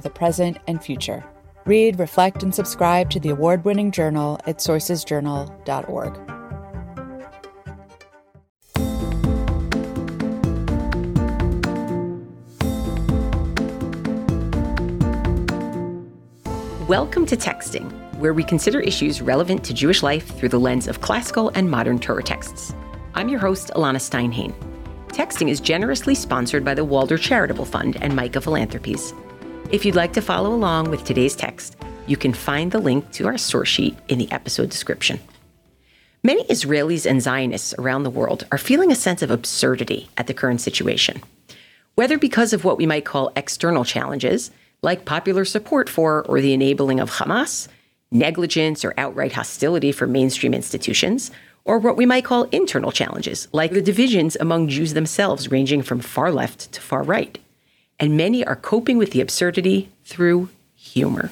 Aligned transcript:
the 0.00 0.10
present 0.10 0.58
and 0.66 0.82
future. 0.82 1.24
Read, 1.64 1.98
reflect, 1.98 2.42
and 2.42 2.54
subscribe 2.54 3.10
to 3.10 3.20
the 3.20 3.30
award 3.30 3.64
winning 3.64 3.90
journal 3.90 4.38
at 4.46 4.58
sourcesjournal.org. 4.58 6.36
Welcome 16.88 17.26
to 17.26 17.36
Texting, 17.36 17.90
where 18.18 18.32
we 18.32 18.44
consider 18.44 18.78
issues 18.78 19.20
relevant 19.20 19.64
to 19.64 19.74
Jewish 19.74 20.04
life 20.04 20.28
through 20.38 20.50
the 20.50 20.60
lens 20.60 20.86
of 20.86 21.00
classical 21.00 21.50
and 21.56 21.68
modern 21.68 21.98
Torah 21.98 22.22
texts. 22.22 22.72
I'm 23.14 23.28
your 23.28 23.40
host, 23.40 23.72
Elana 23.74 24.00
Stein 24.00 24.30
Hain. 24.30 24.54
Texting 25.08 25.50
is 25.50 25.58
generously 25.58 26.14
sponsored 26.14 26.64
by 26.64 26.74
the 26.74 26.84
Walder 26.84 27.18
Charitable 27.18 27.64
Fund 27.64 27.96
and 28.00 28.14
Micah 28.14 28.40
Philanthropies. 28.40 29.12
If 29.72 29.84
you'd 29.84 29.96
like 29.96 30.12
to 30.12 30.22
follow 30.22 30.54
along 30.54 30.90
with 30.90 31.02
today's 31.02 31.34
text, 31.34 31.76
you 32.06 32.16
can 32.16 32.32
find 32.32 32.70
the 32.70 32.78
link 32.78 33.10
to 33.12 33.26
our 33.26 33.36
source 33.36 33.68
sheet 33.68 33.96
in 34.06 34.18
the 34.18 34.30
episode 34.30 34.70
description. 34.70 35.18
Many 36.22 36.44
Israelis 36.44 37.04
and 37.04 37.20
Zionists 37.20 37.74
around 37.76 38.04
the 38.04 38.10
world 38.10 38.46
are 38.52 38.58
feeling 38.58 38.92
a 38.92 38.94
sense 38.94 39.22
of 39.22 39.30
absurdity 39.32 40.08
at 40.16 40.28
the 40.28 40.34
current 40.34 40.60
situation. 40.60 41.20
Whether 41.96 42.16
because 42.16 42.52
of 42.52 42.64
what 42.64 42.78
we 42.78 42.86
might 42.86 43.04
call 43.04 43.32
external 43.34 43.84
challenges, 43.84 44.52
like 44.82 45.04
popular 45.04 45.44
support 45.44 45.88
for 45.88 46.24
or 46.26 46.40
the 46.40 46.52
enabling 46.52 47.00
of 47.00 47.10
Hamas, 47.10 47.66
negligence 48.12 48.84
or 48.84 48.94
outright 48.96 49.32
hostility 49.32 49.90
for 49.90 50.06
mainstream 50.06 50.54
institutions, 50.54 51.32
or 51.64 51.80
what 51.80 51.96
we 51.96 52.06
might 52.06 52.24
call 52.24 52.44
internal 52.44 52.92
challenges, 52.92 53.48
like 53.50 53.72
the 53.72 53.82
divisions 53.82 54.36
among 54.36 54.68
Jews 54.68 54.94
themselves 54.94 55.50
ranging 55.50 55.82
from 55.82 55.98
far 55.98 56.30
left 56.30 56.70
to 56.70 56.80
far 56.80 57.02
right 57.02 57.36
and 57.98 58.16
many 58.16 58.44
are 58.44 58.56
coping 58.56 58.98
with 58.98 59.12
the 59.12 59.20
absurdity 59.20 59.90
through 60.04 60.48
humor, 60.74 61.30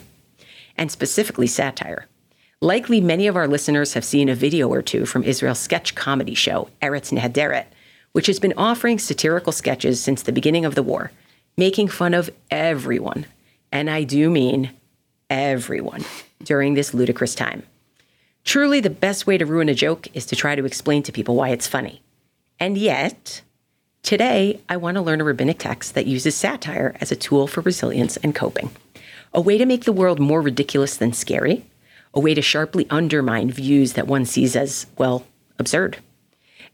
and 0.76 0.90
specifically 0.90 1.46
satire. 1.46 2.06
Likely, 2.60 3.00
many 3.00 3.26
of 3.26 3.36
our 3.36 3.46
listeners 3.46 3.92
have 3.92 4.04
seen 4.04 4.28
a 4.28 4.34
video 4.34 4.68
or 4.68 4.80
two 4.80 5.04
from 5.06 5.22
Israel's 5.22 5.58
sketch 5.58 5.94
comedy 5.94 6.34
show, 6.34 6.68
Eretz 6.80 7.12
Nehederet, 7.12 7.66
which 8.12 8.26
has 8.26 8.38
been 8.38 8.54
offering 8.56 8.98
satirical 8.98 9.52
sketches 9.52 10.00
since 10.02 10.22
the 10.22 10.32
beginning 10.32 10.64
of 10.64 10.74
the 10.74 10.82
war, 10.82 11.10
making 11.56 11.88
fun 11.88 12.14
of 12.14 12.30
everyone, 12.50 13.26
and 13.70 13.90
I 13.90 14.04
do 14.04 14.30
mean 14.30 14.70
everyone, 15.28 16.04
during 16.42 16.74
this 16.74 16.94
ludicrous 16.94 17.34
time. 17.34 17.64
Truly, 18.44 18.80
the 18.80 18.90
best 18.90 19.26
way 19.26 19.38
to 19.38 19.46
ruin 19.46 19.68
a 19.68 19.74
joke 19.74 20.06
is 20.14 20.26
to 20.26 20.36
try 20.36 20.54
to 20.54 20.64
explain 20.64 21.02
to 21.04 21.12
people 21.12 21.34
why 21.34 21.48
it's 21.48 21.66
funny. 21.66 22.02
And 22.60 22.78
yet, 22.78 23.42
Today, 24.04 24.60
I 24.68 24.76
want 24.76 24.96
to 24.96 25.00
learn 25.00 25.22
a 25.22 25.24
rabbinic 25.24 25.60
text 25.60 25.94
that 25.94 26.06
uses 26.06 26.34
satire 26.36 26.94
as 27.00 27.10
a 27.10 27.16
tool 27.16 27.46
for 27.46 27.62
resilience 27.62 28.18
and 28.18 28.34
coping. 28.34 28.70
A 29.32 29.40
way 29.40 29.56
to 29.56 29.64
make 29.64 29.84
the 29.84 29.94
world 29.94 30.20
more 30.20 30.42
ridiculous 30.42 30.98
than 30.98 31.14
scary, 31.14 31.64
a 32.12 32.20
way 32.20 32.34
to 32.34 32.42
sharply 32.42 32.86
undermine 32.90 33.50
views 33.50 33.94
that 33.94 34.06
one 34.06 34.26
sees 34.26 34.56
as, 34.56 34.84
well, 34.98 35.24
absurd. 35.58 36.00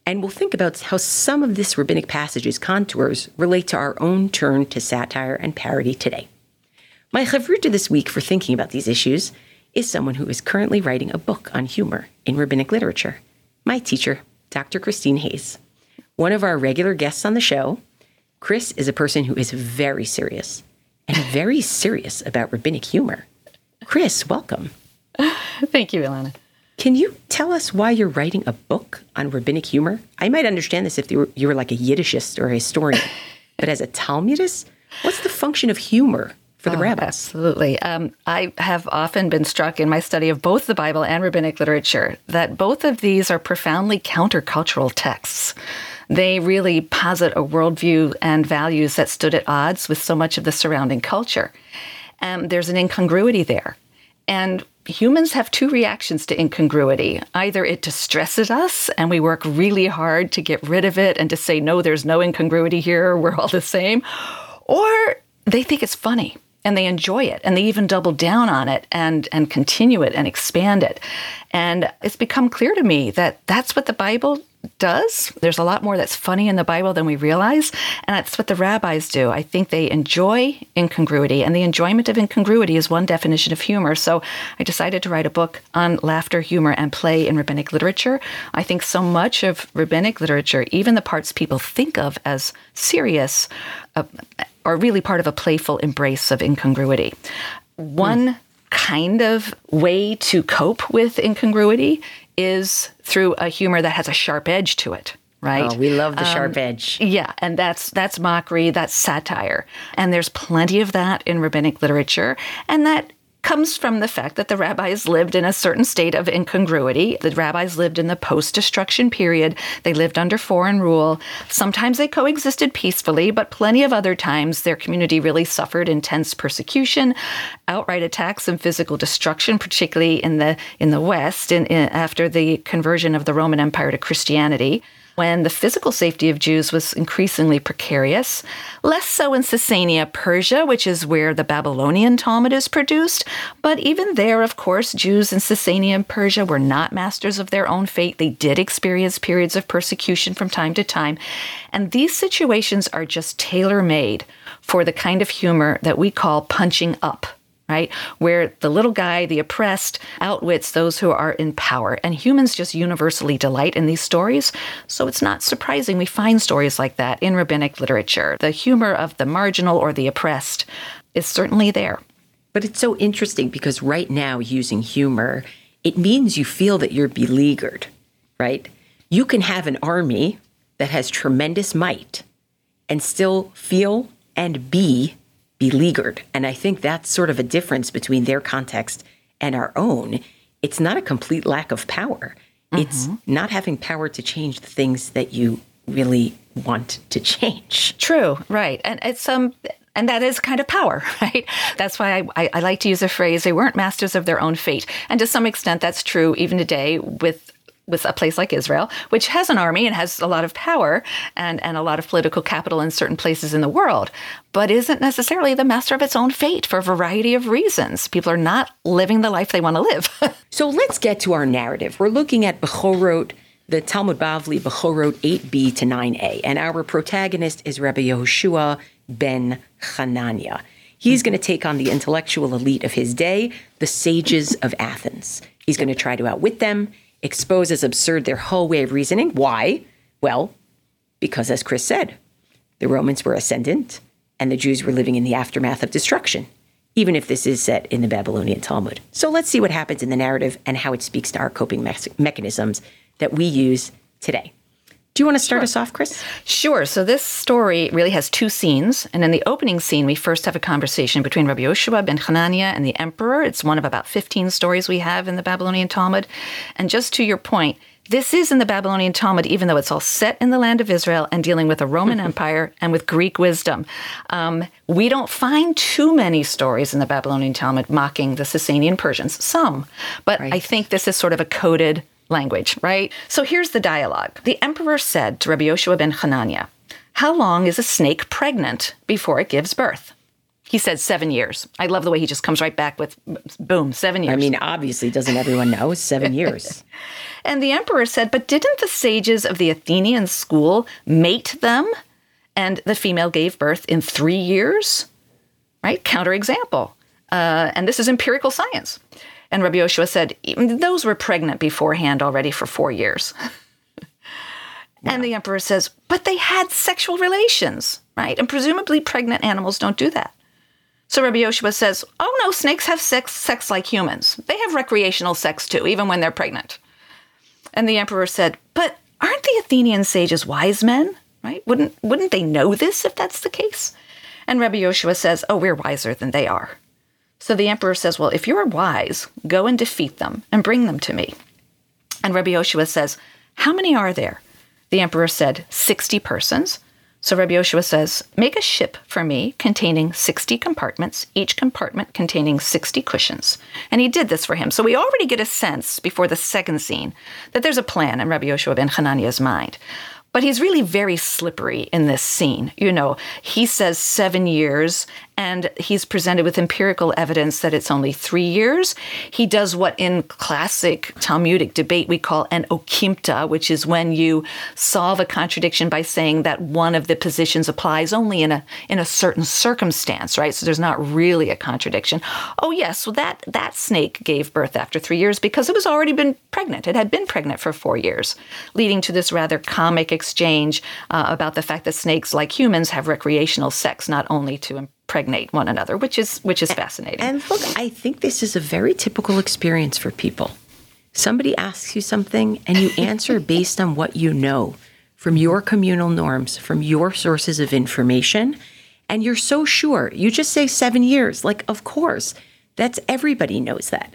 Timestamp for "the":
17.32-17.40, 35.22-35.30, 36.68-36.76, 40.66-40.74, 50.44-50.52, 63.48-63.60, 73.86-73.94, 76.56-76.64, 78.46-78.54, 81.54-81.62, 90.94-91.02, 106.16-106.26, 114.00-114.08, 114.48-114.56, 117.20-117.30, 118.06-118.16, 130.38-130.56, 130.90-131.00, 132.28-132.58, 133.24-133.34, 135.42-135.50, 141.34-141.44, 154.86-154.92, 158.60-158.68, 159.26-159.38, 168.40-168.50, 169.16-169.26, 169.92-170.06, 194.60-194.66, 203.00-203.08, 213.60-213.68, 215.54-215.64, 219.20-219.30, 223.68-223.80, 231.78-231.90, 233.78-233.86, 242.78-242.88, 244.50-244.56, 245.24-245.34, 248.00-248.08, 250.10-250.16, 259.32-259.42, 262.86-262.98, 265.36-265.42, 268.56-268.64, 270.48-270.58, 276.98-277.04, 278.36-278.44, 283.70-283.80, 284.44-284.62, 292.04-292.12, 297.60-297.72, 298.78-298.86, 299.58-299.70, 302.86-302.94, 315.24-315.34, 327.88-327.98, 329.42-329.56, 333.40-333.50, 337.56-337.68, 344.90-345.00, 356.28-356.36, 377.06-377.16, 391.54-391.62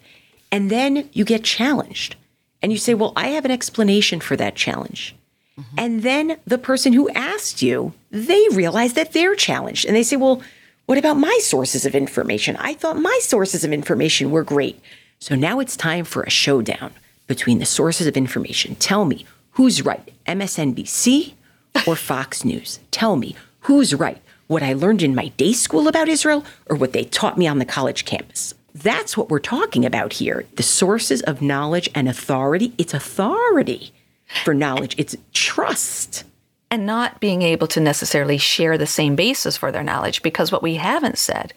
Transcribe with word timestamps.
And 0.51 0.71
then 0.71 1.09
you 1.11 1.25
get 1.25 1.43
challenged. 1.43 2.15
And 2.61 2.71
you 2.71 2.79
say, 2.79 2.93
"Well, 2.93 3.13
I 3.15 3.27
have 3.35 3.45
an 3.45 3.51
explanation 3.51 4.21
for 4.21 4.35
that 4.37 4.55
challenge." 4.55 5.13
Mm-hmm. 5.59 5.75
And 5.77 6.03
then 6.03 6.37
the 6.45 6.57
person 6.57 6.93
who 6.93 7.09
asked 7.11 7.61
you, 7.61 7.93
they 8.11 8.43
realize 8.51 8.93
that 8.93 9.13
they're 9.13 9.35
challenged. 9.35 9.85
And 9.85 9.95
they 9.95 10.03
say, 10.03 10.15
Well, 10.15 10.41
what 10.85 10.97
about 10.97 11.17
my 11.17 11.39
sources 11.41 11.85
of 11.85 11.95
information? 11.95 12.55
I 12.57 12.73
thought 12.73 12.97
my 12.97 13.19
sources 13.21 13.63
of 13.63 13.73
information 13.73 14.29
were 14.29 14.43
great. 14.43 14.79
So 15.19 15.35
now 15.35 15.59
it's 15.59 15.75
time 15.75 16.05
for 16.05 16.23
a 16.23 16.29
showdown 16.29 16.93
between 17.27 17.59
the 17.59 17.65
sources 17.65 18.05
of 18.05 18.15
information. 18.15 18.75
Tell 18.75 19.05
me 19.05 19.25
who's 19.51 19.83
right, 19.83 20.11
MSNBC 20.27 21.33
or 21.87 21.95
Fox 21.95 22.45
News? 22.45 22.79
Tell 22.91 23.15
me 23.15 23.35
who's 23.61 23.95
right, 23.95 24.21
what 24.45 24.61
I 24.61 24.73
learned 24.73 25.01
in 25.01 25.15
my 25.15 25.29
day 25.29 25.53
school 25.53 25.87
about 25.87 26.07
Israel 26.07 26.45
or 26.67 26.75
what 26.75 26.93
they 26.93 27.05
taught 27.05 27.37
me 27.37 27.47
on 27.47 27.57
the 27.57 27.65
college 27.65 28.05
campus. 28.05 28.53
That's 28.75 29.17
what 29.17 29.29
we're 29.29 29.39
talking 29.39 29.85
about 29.85 30.13
here. 30.13 30.45
The 30.55 30.63
sources 30.63 31.21
of 31.23 31.41
knowledge 31.41 31.89
and 31.95 32.07
authority. 32.07 32.73
It's 32.77 32.93
authority 32.93 33.91
for 34.43 34.53
knowledge, 34.53 34.95
it's 34.97 35.15
trust 35.33 36.25
and 36.71 36.85
not 36.85 37.19
being 37.19 37.41
able 37.41 37.67
to 37.67 37.79
necessarily 37.79 38.37
share 38.37 38.77
the 38.77 38.87
same 38.87 39.15
basis 39.15 39.57
for 39.57 39.71
their 39.71 39.83
knowledge. 39.83 40.21
Because 40.21 40.51
what 40.51 40.63
we 40.63 40.75
haven't 40.75 41.17
said 41.17 41.53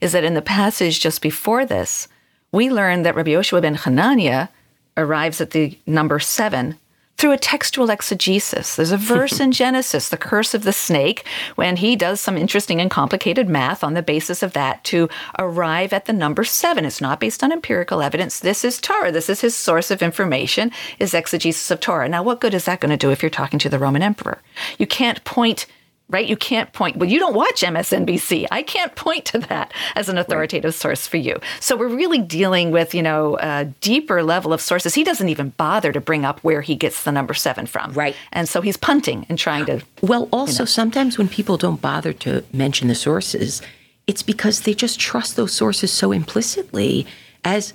is 0.00 0.12
that 0.12 0.24
in 0.24 0.34
the 0.34 0.42
passage 0.42 1.00
just 1.00 1.20
before 1.20 1.64
this, 1.64 2.08
we 2.52 2.70
learn 2.70 3.02
that 3.02 3.14
Rabbi 3.14 3.30
Yoshua 3.30 3.62
ben 3.62 3.74
Hananiah 3.74 4.48
arrives 4.96 5.40
at 5.40 5.50
the 5.50 5.78
number 5.86 6.18
seven 6.18 6.78
through 7.22 7.30
a 7.30 7.38
textual 7.38 7.88
exegesis. 7.88 8.74
There's 8.74 8.90
a 8.90 8.96
verse 8.96 9.38
in 9.38 9.52
Genesis, 9.62 10.08
the 10.08 10.16
curse 10.16 10.54
of 10.54 10.64
the 10.64 10.72
snake, 10.72 11.24
when 11.54 11.76
he 11.76 11.94
does 11.94 12.20
some 12.20 12.36
interesting 12.36 12.80
and 12.80 12.90
complicated 12.90 13.48
math 13.48 13.84
on 13.84 13.94
the 13.94 14.02
basis 14.02 14.42
of 14.42 14.54
that 14.54 14.82
to 14.82 15.08
arrive 15.38 15.92
at 15.92 16.06
the 16.06 16.12
number 16.12 16.42
seven. 16.42 16.84
It's 16.84 17.00
not 17.00 17.20
based 17.20 17.44
on 17.44 17.52
empirical 17.52 18.02
evidence. 18.02 18.40
This 18.40 18.64
is 18.64 18.80
Torah. 18.80 19.12
This 19.12 19.30
is 19.30 19.40
his 19.40 19.54
source 19.54 19.92
of 19.92 20.02
information, 20.02 20.72
is 20.98 21.14
exegesis 21.14 21.70
of 21.70 21.78
Torah. 21.78 22.08
Now, 22.08 22.24
what 22.24 22.40
good 22.40 22.54
is 22.54 22.64
that 22.64 22.80
going 22.80 22.90
to 22.90 22.96
do 22.96 23.12
if 23.12 23.22
you're 23.22 23.30
talking 23.30 23.60
to 23.60 23.68
the 23.68 23.78
Roman 23.78 24.02
emperor? 24.02 24.42
You 24.76 24.88
can't 24.88 25.22
point 25.22 25.66
right? 26.12 26.26
You 26.26 26.36
can't 26.36 26.72
point, 26.72 26.96
well, 26.96 27.08
you 27.08 27.18
don't 27.18 27.34
watch 27.34 27.62
MSNBC. 27.62 28.46
I 28.50 28.62
can't 28.62 28.94
point 28.94 29.24
to 29.26 29.38
that 29.38 29.72
as 29.96 30.08
an 30.08 30.18
authoritative 30.18 30.68
right. 30.68 30.74
source 30.74 31.06
for 31.06 31.16
you. 31.16 31.40
So 31.58 31.76
we're 31.76 31.88
really 31.88 32.20
dealing 32.20 32.70
with, 32.70 32.94
you 32.94 33.02
know, 33.02 33.38
a 33.40 33.64
deeper 33.80 34.22
level 34.22 34.52
of 34.52 34.60
sources. 34.60 34.94
He 34.94 35.04
doesn't 35.04 35.28
even 35.28 35.50
bother 35.50 35.90
to 35.92 36.00
bring 36.00 36.24
up 36.24 36.40
where 36.40 36.60
he 36.60 36.76
gets 36.76 37.02
the 37.04 37.12
number 37.12 37.34
seven 37.34 37.66
from. 37.66 37.92
Right. 37.92 38.14
And 38.32 38.48
so 38.48 38.60
he's 38.60 38.76
punting 38.76 39.26
and 39.28 39.38
trying 39.38 39.66
to. 39.66 39.82
Well, 40.02 40.28
also, 40.32 40.52
you 40.52 40.58
know. 40.60 40.66
sometimes 40.66 41.18
when 41.18 41.28
people 41.28 41.56
don't 41.56 41.80
bother 41.80 42.12
to 42.12 42.44
mention 42.52 42.88
the 42.88 42.94
sources, 42.94 43.62
it's 44.06 44.22
because 44.22 44.60
they 44.60 44.74
just 44.74 45.00
trust 45.00 45.36
those 45.36 45.52
sources 45.52 45.90
so 45.92 46.12
implicitly 46.12 47.06
as 47.44 47.72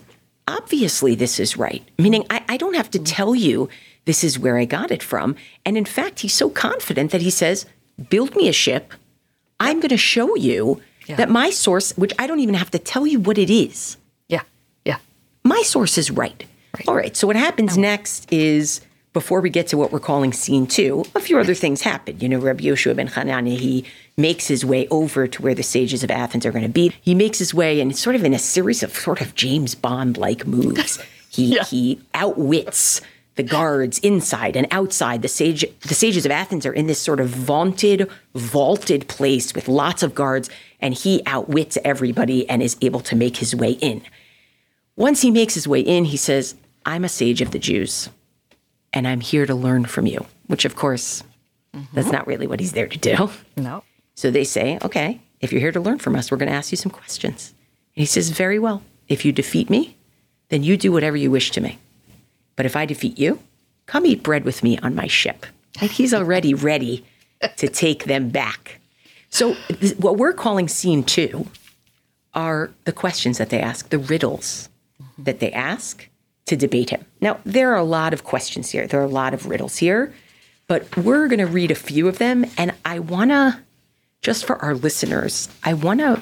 obviously 0.48 1.16
this 1.16 1.40
is 1.40 1.58
right. 1.58 1.84
Meaning, 1.98 2.26
I, 2.30 2.44
I 2.48 2.58
don't 2.58 2.76
have 2.76 2.92
to 2.92 3.00
mm-hmm. 3.00 3.06
tell 3.06 3.36
you 3.36 3.70
this 4.06 4.24
is 4.24 4.40
where 4.40 4.58
I 4.58 4.66
got 4.66 4.92
it 4.92 5.04
from. 5.04 5.36
And 5.66 5.78
in 5.78 5.86
fact, 5.86 6.22
he's 6.22 6.34
so 6.34 6.50
confident 6.50 7.12
that 7.12 7.22
he 7.22 7.30
says, 7.30 7.66
build 8.10 8.36
me 8.36 8.48
a 8.48 8.54
ship. 8.54 8.94
I'm 9.60 9.80
going 9.80 9.90
to 9.90 9.98
show 9.98 10.36
you 10.36 10.82
yeah. 11.08 11.16
that 11.16 11.30
my 11.30 11.50
source, 11.50 11.94
which 11.98 12.14
I 12.20 12.28
don't 12.28 12.40
even 12.40 12.56
have 12.56 12.72
to 12.72 12.80
tell 12.80 13.08
you 13.08 13.20
what 13.20 13.38
it 13.38 13.50
is. 13.50 13.98
Yeah. 14.28 14.42
Yeah. 14.86 14.98
My 15.44 15.62
source 15.64 15.98
is 15.98 16.12
right. 16.12 16.46
right. 16.76 16.88
All 16.88 16.96
right. 16.96 17.16
So 17.16 17.28
what 17.28 17.36
happens 17.36 17.78
next 17.78 18.32
is 18.32 18.82
before 19.14 19.42
we 19.42 19.50
get 19.50 19.68
to 19.68 19.78
what 19.78 19.92
we're 19.92 20.00
calling 20.00 20.32
scene 20.32 20.68
two, 20.68 21.04
a 21.16 21.20
few 21.20 21.40
other 21.40 21.56
things 21.56 21.82
happen. 21.82 22.20
You 22.20 22.30
know, 22.30 22.38
Rabbi 22.40 22.66
Yoshua 22.66 22.96
ben 22.96 23.08
Hanania, 23.08 23.58
he 23.58 23.84
makes 24.16 24.48
his 24.48 24.64
way 24.64 24.88
over 24.90 25.28
to 25.28 25.42
where 25.42 25.56
the 25.56 25.64
sages 25.64 26.04
of 26.04 26.12
Athens 26.12 26.46
are 26.46 26.52
going 26.52 26.66
to 26.66 26.70
be. 26.70 26.94
He 27.02 27.16
makes 27.16 27.40
his 27.40 27.54
way 27.54 27.82
and 27.82 27.98
sort 27.98 28.16
of 28.16 28.24
in 28.24 28.34
a 28.34 28.40
series 28.40 28.84
of 28.84 28.96
sort 28.96 29.22
of 29.22 29.34
James 29.34 29.74
Bond 29.74 30.18
like 30.18 30.46
moves. 30.46 31.00
He 31.30 31.56
yeah. 31.56 31.66
he 31.66 32.00
outwits 32.16 33.02
the 33.38 33.44
guards 33.44 34.00
inside 34.00 34.56
and 34.56 34.68
outside. 34.72 35.22
The 35.22 35.28
sage, 35.28 35.66
the 35.82 35.94
sages 35.94 36.26
of 36.26 36.32
Athens 36.32 36.66
are 36.66 36.74
in 36.74 36.88
this 36.88 37.00
sort 37.00 37.20
of 37.20 37.30
vaunted, 37.30 38.10
vaulted 38.36 39.08
place 39.08 39.54
with 39.56 39.68
lots 39.68 40.04
of 40.04 40.14
guards, 40.14 40.50
and 40.82 40.94
he 40.94 41.22
outwits 41.26 41.78
everybody 41.86 42.48
and 42.50 42.62
is 42.62 42.76
able 42.82 43.00
to 43.02 43.16
make 43.16 43.38
his 43.38 43.56
way 43.56 43.72
in. 43.72 44.02
Once 44.96 45.22
he 45.22 45.32
makes 45.32 45.54
his 45.54 45.68
way 45.68 45.80
in, 45.80 46.06
he 46.06 46.18
says, 46.18 46.56
"I'm 46.86 47.06
a 47.06 47.10
sage 47.10 47.42
of 47.42 47.52
the 47.52 47.60
Jews, 47.60 48.10
and 48.92 49.08
I'm 49.08 49.22
here 49.22 49.46
to 49.46 49.56
learn 49.56 49.86
from 49.86 50.08
you." 50.08 50.26
Which, 50.48 50.66
of 50.66 50.76
course, 50.76 51.24
mm-hmm. 51.74 51.96
that's 51.96 52.12
not 52.12 52.28
really 52.28 52.48
what 52.48 52.60
he's 52.60 52.74
there 52.74 52.88
to 52.88 52.98
do. 52.98 53.30
No. 53.56 53.84
So 54.16 54.32
they 54.32 54.44
say, 54.44 54.80
"Okay, 54.84 55.22
if 55.40 55.52
you're 55.52 55.62
here 55.62 55.72
to 55.72 55.80
learn 55.80 56.00
from 56.00 56.16
us, 56.16 56.32
we're 56.32 56.38
going 56.38 56.50
to 56.50 56.56
ask 56.56 56.72
you 56.72 56.78
some 56.78 56.92
questions." 56.92 57.54
And 57.96 58.02
he 58.02 58.06
says, 58.06 58.30
"Very 58.32 58.60
well. 58.60 58.82
If 59.08 59.24
you 59.24 59.32
defeat 59.32 59.70
me, 59.70 59.96
then 60.50 60.64
you 60.64 60.76
do 60.76 60.92
whatever 60.92 61.16
you 61.18 61.32
wish 61.32 61.52
to 61.52 61.62
me." 61.62 61.78
But 62.58 62.66
if 62.66 62.76
I 62.76 62.86
defeat 62.86 63.18
you, 63.18 63.40
come 63.86 64.06
eat 64.06 64.24
bread 64.24 64.44
with 64.44 64.62
me 64.64 64.78
on 64.80 64.94
my 64.94 65.08
ship. 65.08 65.46
Like 65.82 65.92
he's 65.92 66.14
already 66.14 66.54
ready 66.54 67.06
to 67.56 67.70
take 67.70 68.06
them 68.06 68.30
back. 68.30 68.82
So, 69.30 69.56
th- 69.70 69.98
what 69.98 70.18
we're 70.18 70.34
calling 70.34 70.68
scene 70.68 71.04
two 71.04 71.48
are 72.34 72.72
the 72.86 72.92
questions 72.92 73.38
that 73.38 73.50
they 73.50 73.60
ask, 73.60 73.90
the 73.90 74.00
riddles 74.00 74.70
that 75.18 75.40
they 75.40 75.52
ask 75.52 76.10
to 76.46 76.56
debate 76.56 76.90
him. 76.90 77.06
Now, 77.22 77.40
there 77.44 77.72
are 77.72 77.78
a 77.78 77.84
lot 77.84 78.14
of 78.14 78.24
questions 78.24 78.72
here, 78.72 78.88
there 78.88 79.00
are 79.00 79.06
a 79.06 79.08
lot 79.08 79.34
of 79.34 79.48
riddles 79.48 79.78
here, 79.78 80.14
but 80.68 80.98
we're 80.98 81.28
going 81.28 81.40
to 81.40 81.46
read 81.46 81.72
a 81.72 81.76
few 81.76 82.08
of 82.08 82.18
them. 82.18 82.46
And 82.58 82.74
I 82.86 83.00
want 83.00 83.32
to, 83.32 83.60
just 84.22 84.46
for 84.46 84.58
our 84.58 84.74
listeners, 84.74 85.50
I 85.64 85.74
want 85.74 86.00
to 86.00 86.22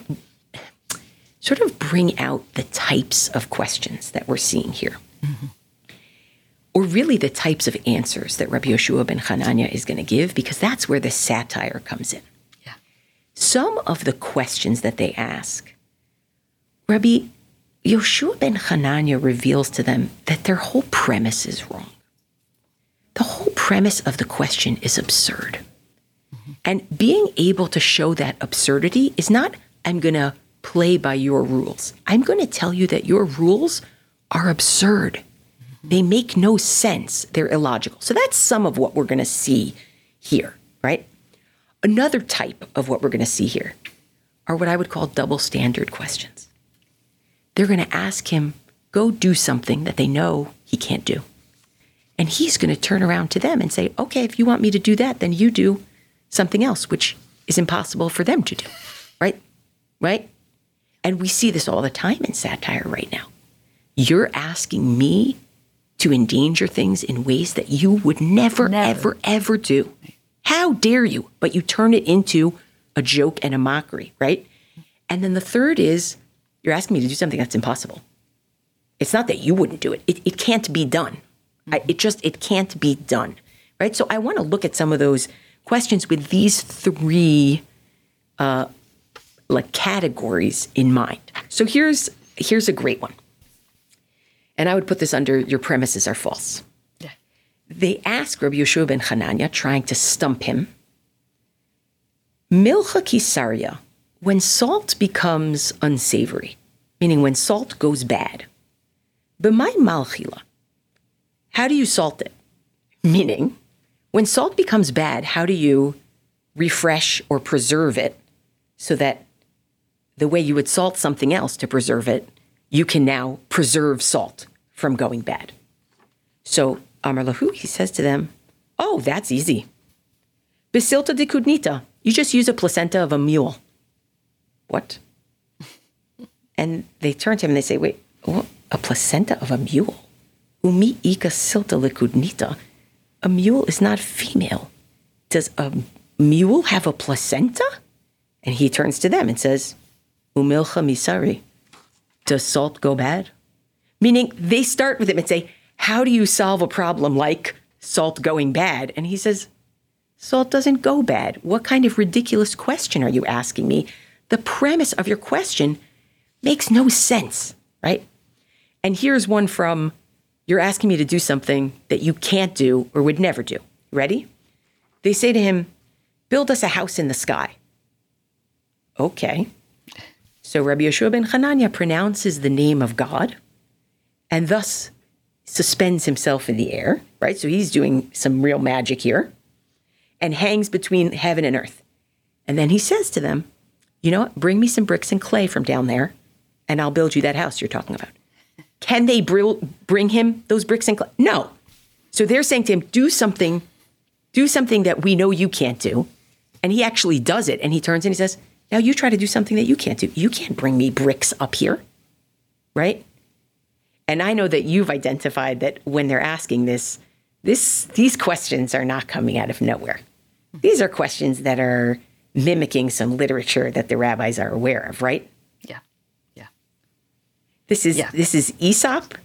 sort 1.39 1.61
of 1.61 1.77
bring 1.79 2.17
out 2.19 2.43
the 2.55 2.63
types 2.63 3.29
of 3.29 3.49
questions 3.49 4.11
that 4.11 4.27
we're 4.27 4.37
seeing 4.37 4.71
here. 4.71 4.97
Mm-hmm 5.23 5.47
or 6.75 6.83
really 6.83 7.15
the 7.15 7.29
types 7.29 7.67
of 7.67 7.77
answers 7.87 8.35
that 8.35 8.51
Rabbi 8.51 8.69
Yoshua 8.69 9.07
ben 9.07 9.19
Hanania 9.19 9.71
is 9.71 9.85
going 9.85 9.97
to 9.97 10.03
give, 10.03 10.35
because 10.35 10.59
that's 10.59 10.89
where 10.89 10.99
the 10.99 11.09
satire 11.09 11.81
comes 11.85 12.13
in. 12.13 12.21
Yeah. 12.65 12.73
Some 13.33 13.79
of 13.87 14.03
the 14.03 14.11
questions 14.11 14.81
that 14.81 14.97
they 14.97 15.13
ask, 15.13 15.73
Rabbi 16.89 17.19
Yoshua 17.85 18.37
ben 18.37 18.55
Hanania 18.55 19.23
reveals 19.23 19.69
to 19.71 19.83
them 19.83 20.11
that 20.25 20.43
their 20.43 20.57
whole 20.57 20.83
premise 20.91 21.45
is 21.45 21.71
wrong. 21.71 21.89
The 23.13 23.23
whole 23.23 23.53
premise 23.55 24.01
of 24.01 24.17
the 24.17 24.25
question 24.25 24.77
is 24.81 24.97
absurd. 24.97 25.59
Mm-hmm. 26.35 26.51
And 26.65 26.97
being 26.97 27.29
able 27.37 27.67
to 27.67 27.79
show 27.79 28.13
that 28.15 28.35
absurdity 28.41 29.13
is 29.15 29.29
not, 29.29 29.55
I'm 29.85 30.01
going 30.01 30.15
to 30.15 30.33
play 30.61 30.97
by 30.97 31.13
your 31.13 31.41
rules. 31.41 31.93
I'm 32.05 32.21
going 32.21 32.39
to 32.39 32.47
tell 32.47 32.73
you 32.73 32.85
that 32.87 33.05
your 33.05 33.23
rules 33.23 33.81
are 34.31 34.49
absurd 34.49 35.23
they 35.89 36.01
make 36.01 36.37
no 36.37 36.57
sense. 36.57 37.25
They're 37.33 37.47
illogical. 37.47 37.99
So 38.01 38.13
that's 38.13 38.37
some 38.37 38.65
of 38.65 38.77
what 38.77 38.95
we're 38.95 39.03
going 39.03 39.19
to 39.19 39.25
see 39.25 39.75
here, 40.19 40.55
right? 40.83 41.07
Another 41.83 42.19
type 42.19 42.65
of 42.75 42.89
what 42.89 43.01
we're 43.01 43.09
going 43.09 43.19
to 43.19 43.25
see 43.25 43.47
here 43.47 43.73
are 44.47 44.55
what 44.55 44.67
I 44.67 44.77
would 44.77 44.89
call 44.89 45.07
double 45.07 45.37
standard 45.37 45.91
questions. 45.91 46.47
They're 47.55 47.67
going 47.67 47.83
to 47.83 47.95
ask 47.95 48.29
him, 48.29 48.53
go 48.91 49.11
do 49.11 49.33
something 49.33 49.83
that 49.83 49.97
they 49.97 50.07
know 50.07 50.51
he 50.63 50.77
can't 50.77 51.05
do. 51.05 51.21
And 52.17 52.29
he's 52.29 52.57
going 52.57 52.73
to 52.73 52.79
turn 52.79 53.03
around 53.03 53.29
to 53.31 53.39
them 53.39 53.61
and 53.61 53.71
say, 53.71 53.93
okay, 53.99 54.23
if 54.23 54.39
you 54.39 54.45
want 54.45 54.61
me 54.61 54.71
to 54.71 54.79
do 54.79 54.95
that, 54.95 55.19
then 55.19 55.33
you 55.33 55.51
do 55.51 55.83
something 56.29 56.63
else, 56.63 56.89
which 56.89 57.17
is 57.47 57.57
impossible 57.57 58.09
for 58.09 58.23
them 58.23 58.43
to 58.43 58.55
do, 58.55 58.65
right? 59.19 59.41
Right? 59.99 60.29
And 61.03 61.19
we 61.19 61.27
see 61.27 61.51
this 61.51 61.67
all 61.67 61.81
the 61.81 61.89
time 61.89 62.21
in 62.23 62.33
satire 62.33 62.83
right 62.85 63.11
now. 63.11 63.27
You're 63.95 64.31
asking 64.33 64.97
me 64.97 65.37
to 65.97 66.13
endanger 66.13 66.67
things 66.67 67.03
in 67.03 67.23
ways 67.23 67.53
that 67.53 67.69
you 67.69 67.91
would 67.91 68.21
never, 68.21 68.67
never, 68.67 69.11
ever, 69.13 69.17
ever 69.23 69.57
do. 69.57 69.93
How 70.43 70.73
dare 70.73 71.05
you? 71.05 71.29
But 71.39 71.55
you 71.55 71.61
turn 71.61 71.93
it 71.93 72.07
into 72.07 72.57
a 72.95 73.01
joke 73.01 73.39
and 73.43 73.53
a 73.53 73.57
mockery, 73.57 74.13
right? 74.19 74.45
And 75.09 75.23
then 75.23 75.33
the 75.33 75.41
third 75.41 75.79
is 75.79 76.17
you're 76.63 76.73
asking 76.73 76.95
me 76.95 77.01
to 77.01 77.07
do 77.07 77.15
something 77.15 77.39
that's 77.39 77.55
impossible. 77.55 78.01
It's 78.99 79.13
not 79.13 79.27
that 79.27 79.39
you 79.39 79.53
wouldn't 79.53 79.81
do 79.81 79.93
it. 79.93 80.01
It, 80.07 80.21
it 80.25 80.37
can't 80.37 80.71
be 80.71 80.85
done. 80.85 81.17
I, 81.71 81.81
it 81.87 81.97
just 81.97 82.23
it 82.23 82.39
can't 82.39 82.79
be 82.79 82.95
done, 82.95 83.35
right? 83.79 83.95
So 83.95 84.05
I 84.09 84.19
want 84.19 84.37
to 84.37 84.43
look 84.43 84.63
at 84.65 84.75
some 84.75 84.93
of 84.93 84.99
those 84.99 85.27
questions 85.65 86.09
with 86.09 86.29
these 86.29 86.61
three 86.61 87.63
uh, 88.37 88.67
like 89.49 89.71
categories 89.71 90.69
in 90.75 90.93
mind. 90.93 91.31
So 91.49 91.65
here's 91.65 92.09
here's 92.37 92.69
a 92.69 92.73
great 92.73 93.01
one. 93.01 93.13
And 94.57 94.69
I 94.69 94.75
would 94.75 94.87
put 94.87 94.99
this 94.99 95.13
under 95.13 95.39
your 95.39 95.59
premises 95.59 96.07
are 96.07 96.15
false. 96.15 96.63
Yeah. 96.99 97.11
They 97.69 98.01
ask 98.05 98.41
Rabbi 98.41 98.57
Yeshua 98.57 98.87
ben 98.87 99.01
Hanania, 99.01 99.51
trying 99.51 99.83
to 99.83 99.95
stump 99.95 100.43
him, 100.43 100.67
Milcha 102.51 103.01
kisaria, 103.01 103.79
when 104.19 104.39
salt 104.39 104.97
becomes 104.99 105.73
unsavory, 105.81 106.57
meaning 107.01 107.21
when 107.21 107.35
salt 107.35 107.77
goes 107.79 108.03
bad, 108.03 108.45
b'may 109.41 109.75
malchila, 109.75 110.41
how 111.51 111.67
do 111.67 111.75
you 111.75 111.85
salt 111.85 112.21
it? 112.21 112.31
Meaning, 113.03 113.57
when 114.11 114.25
salt 114.25 114.55
becomes 114.55 114.91
bad, 114.91 115.25
how 115.25 115.45
do 115.45 115.53
you 115.53 115.95
refresh 116.55 117.21
or 117.29 117.39
preserve 117.39 117.97
it 117.97 118.19
so 118.77 118.95
that 118.95 119.25
the 120.17 120.27
way 120.27 120.39
you 120.39 120.55
would 120.55 120.67
salt 120.67 120.97
something 120.97 121.33
else 121.33 121.57
to 121.57 121.67
preserve 121.67 122.07
it 122.07 122.29
you 122.75 122.85
can 122.85 123.05
now 123.05 123.39
preserve 123.49 124.01
salt 124.01 124.47
from 124.71 124.95
going 124.95 125.21
bad. 125.21 125.53
So 126.43 126.79
Amar 127.03 127.23
Lahu, 127.23 127.53
he 127.53 127.67
says 127.67 127.91
to 127.91 128.01
them, 128.01 128.29
Oh, 128.77 128.99
that's 128.99 129.31
easy. 129.31 129.67
Basilta 130.73 131.15
de 131.15 131.25
kudnita. 131.25 131.83
You 132.03 132.11
just 132.11 132.33
use 132.33 132.49
a 132.49 132.53
placenta 132.53 133.01
of 133.01 133.13
a 133.13 133.17
mule. 133.17 133.57
What? 134.67 134.99
and 136.57 136.83
they 136.99 137.13
turn 137.13 137.37
to 137.37 137.45
him 137.45 137.51
and 137.51 137.57
they 137.57 137.61
say, 137.61 137.77
Wait, 137.77 138.03
what? 138.23 138.45
a 138.71 138.77
placenta 138.77 139.39
of 139.41 139.51
a 139.51 139.57
mule? 139.57 139.95
Umi 140.63 140.97
ika 141.03 141.29
silta 141.29 141.79
likudnita. 141.79 142.57
A 143.23 143.29
mule 143.29 143.63
is 143.65 143.79
not 143.79 143.99
female. 143.99 144.69
Does 145.29 145.49
a 145.57 145.71
mule 146.19 146.63
have 146.63 146.85
a 146.85 146.93
placenta? 146.93 147.65
And 148.43 148.55
he 148.55 148.69
turns 148.69 148.99
to 148.99 149.09
them 149.09 149.29
and 149.29 149.39
says, 149.39 149.75
Umilcha 150.35 150.83
misari 150.83 151.41
does 152.25 152.43
salt 152.43 152.81
go 152.81 152.95
bad? 152.95 153.29
Meaning 154.01 154.31
they 154.35 154.63
start 154.63 154.99
with 154.99 155.09
him 155.09 155.17
and 155.17 155.27
say, 155.27 155.49
How 155.77 156.03
do 156.03 156.11
you 156.11 156.25
solve 156.25 156.61
a 156.61 156.67
problem 156.67 157.15
like 157.15 157.55
salt 157.79 158.21
going 158.21 158.51
bad? 158.51 158.91
And 158.95 159.07
he 159.07 159.17
says, 159.17 159.47
Salt 160.17 160.49
doesn't 160.49 160.81
go 160.81 161.03
bad. 161.03 161.39
What 161.43 161.63
kind 161.63 161.85
of 161.85 161.97
ridiculous 161.97 162.55
question 162.55 163.03
are 163.03 163.09
you 163.09 163.25
asking 163.25 163.67
me? 163.67 163.87
The 164.29 164.37
premise 164.37 164.93
of 164.93 165.07
your 165.07 165.17
question 165.17 165.77
makes 166.41 166.71
no 166.71 166.89
sense, 166.89 167.55
right? 167.83 168.05
And 168.83 168.95
here's 168.95 169.27
one 169.27 169.47
from 169.47 169.93
You're 170.45 170.59
asking 170.59 170.89
me 170.89 170.97
to 170.97 171.05
do 171.05 171.19
something 171.19 171.73
that 171.89 172.01
you 172.01 172.13
can't 172.13 172.55
do 172.55 172.89
or 172.93 173.03
would 173.03 173.19
never 173.19 173.43
do. 173.43 173.57
Ready? 173.91 174.27
They 175.03 175.13
say 175.13 175.31
to 175.31 175.39
him, 175.39 175.67
Build 176.29 176.49
us 176.49 176.63
a 176.63 176.69
house 176.69 176.97
in 176.97 177.07
the 177.07 177.13
sky. 177.13 177.55
Okay. 178.99 179.47
So 180.55 180.63
Rabbi 180.63 180.83
Yeshua 180.83 181.11
ben 181.11 181.25
Hanania 181.25 181.69
pronounces 181.69 182.39
the 182.39 182.49
name 182.49 182.81
of 182.81 182.95
God 182.95 183.35
and 184.31 184.47
thus 184.47 184.89
suspends 185.43 186.05
himself 186.05 186.47
in 186.47 186.55
the 186.55 186.71
air, 186.71 187.01
right? 187.19 187.37
So 187.37 187.49
he's 187.49 187.69
doing 187.69 188.09
some 188.13 188.41
real 188.41 188.57
magic 188.57 189.01
here 189.01 189.33
and 190.21 190.33
hangs 190.33 190.69
between 190.69 191.11
heaven 191.11 191.43
and 191.43 191.57
earth. 191.57 191.83
And 192.47 192.57
then 192.57 192.69
he 192.69 192.79
says 192.79 193.09
to 193.09 193.19
them, 193.19 193.51
You 194.01 194.11
know 194.11 194.21
what? 194.21 194.35
Bring 194.35 194.61
me 194.61 194.69
some 194.69 194.85
bricks 194.85 195.11
and 195.11 195.19
clay 195.19 195.45
from 195.45 195.63
down 195.63 195.87
there, 195.87 196.13
and 196.69 196.79
I'll 196.79 196.89
build 196.89 197.17
you 197.17 197.21
that 197.23 197.35
house 197.35 197.59
you're 197.59 197.67
talking 197.67 197.97
about. 197.97 198.11
Can 198.79 199.07
they 199.07 199.19
br- 199.19 199.59
bring 199.87 200.07
him 200.07 200.45
those 200.47 200.63
bricks 200.63 200.87
and 200.87 200.97
clay? 200.97 201.09
No. 201.17 201.49
So 202.11 202.25
they're 202.25 202.43
saying 202.43 202.63
to 202.63 202.71
him, 202.71 202.79
Do 202.93 203.09
something, 203.09 203.61
do 204.31 204.47
something 204.47 204.83
that 204.83 205.01
we 205.01 205.17
know 205.17 205.31
you 205.31 205.49
can't 205.49 205.79
do. 205.79 206.07
And 206.63 206.71
he 206.71 206.81
actually 206.81 207.19
does 207.19 207.49
it. 207.49 207.59
And 207.59 207.73
he 207.73 207.81
turns 207.81 208.05
and 208.05 208.13
he 208.13 208.17
says, 208.17 208.37
Now 208.71 208.77
you 208.79 208.93
try 208.93 209.09
to 209.09 209.17
do 209.17 209.27
something 209.27 209.55
that 209.57 209.65
you 209.65 209.75
can't 209.75 209.99
do. 209.99 210.11
You 210.15 210.29
can't 210.29 210.55
bring 210.57 210.77
me 210.77 210.89
bricks 210.89 211.33
up 211.39 211.55
here. 211.55 211.83
Right? 212.75 213.05
And 214.07 214.21
I 214.21 214.33
know 214.33 214.47
that 214.47 214.63
you've 214.63 214.89
identified 214.89 215.61
that 215.61 215.79
when 215.85 216.07
they're 216.07 216.21
asking 216.21 216.65
this, 216.65 216.99
this 217.43 217.85
these 217.95 218.15
questions 218.17 218.75
are 218.75 218.85
not 218.85 219.07
coming 219.07 219.37
out 219.37 219.49
of 219.49 219.61
nowhere. 219.61 219.99
These 220.53 220.81
are 220.81 220.87
questions 220.89 221.41
that 221.41 221.59
are 221.59 221.99
mimicking 222.33 222.89
some 222.89 223.17
literature 223.17 223.71
that 223.71 223.87
the 223.87 223.97
rabbis 223.97 224.39
are 224.39 224.49
aware 224.49 224.81
of, 224.81 225.01
right? 225.01 225.29
Yeah. 225.61 225.79
Yeah. 226.35 226.47
This 227.67 227.85
is 227.85 227.97
Yeah. 227.97 228.11
this 228.11 228.35
is 228.35 228.53
Aesop, 228.59 229.15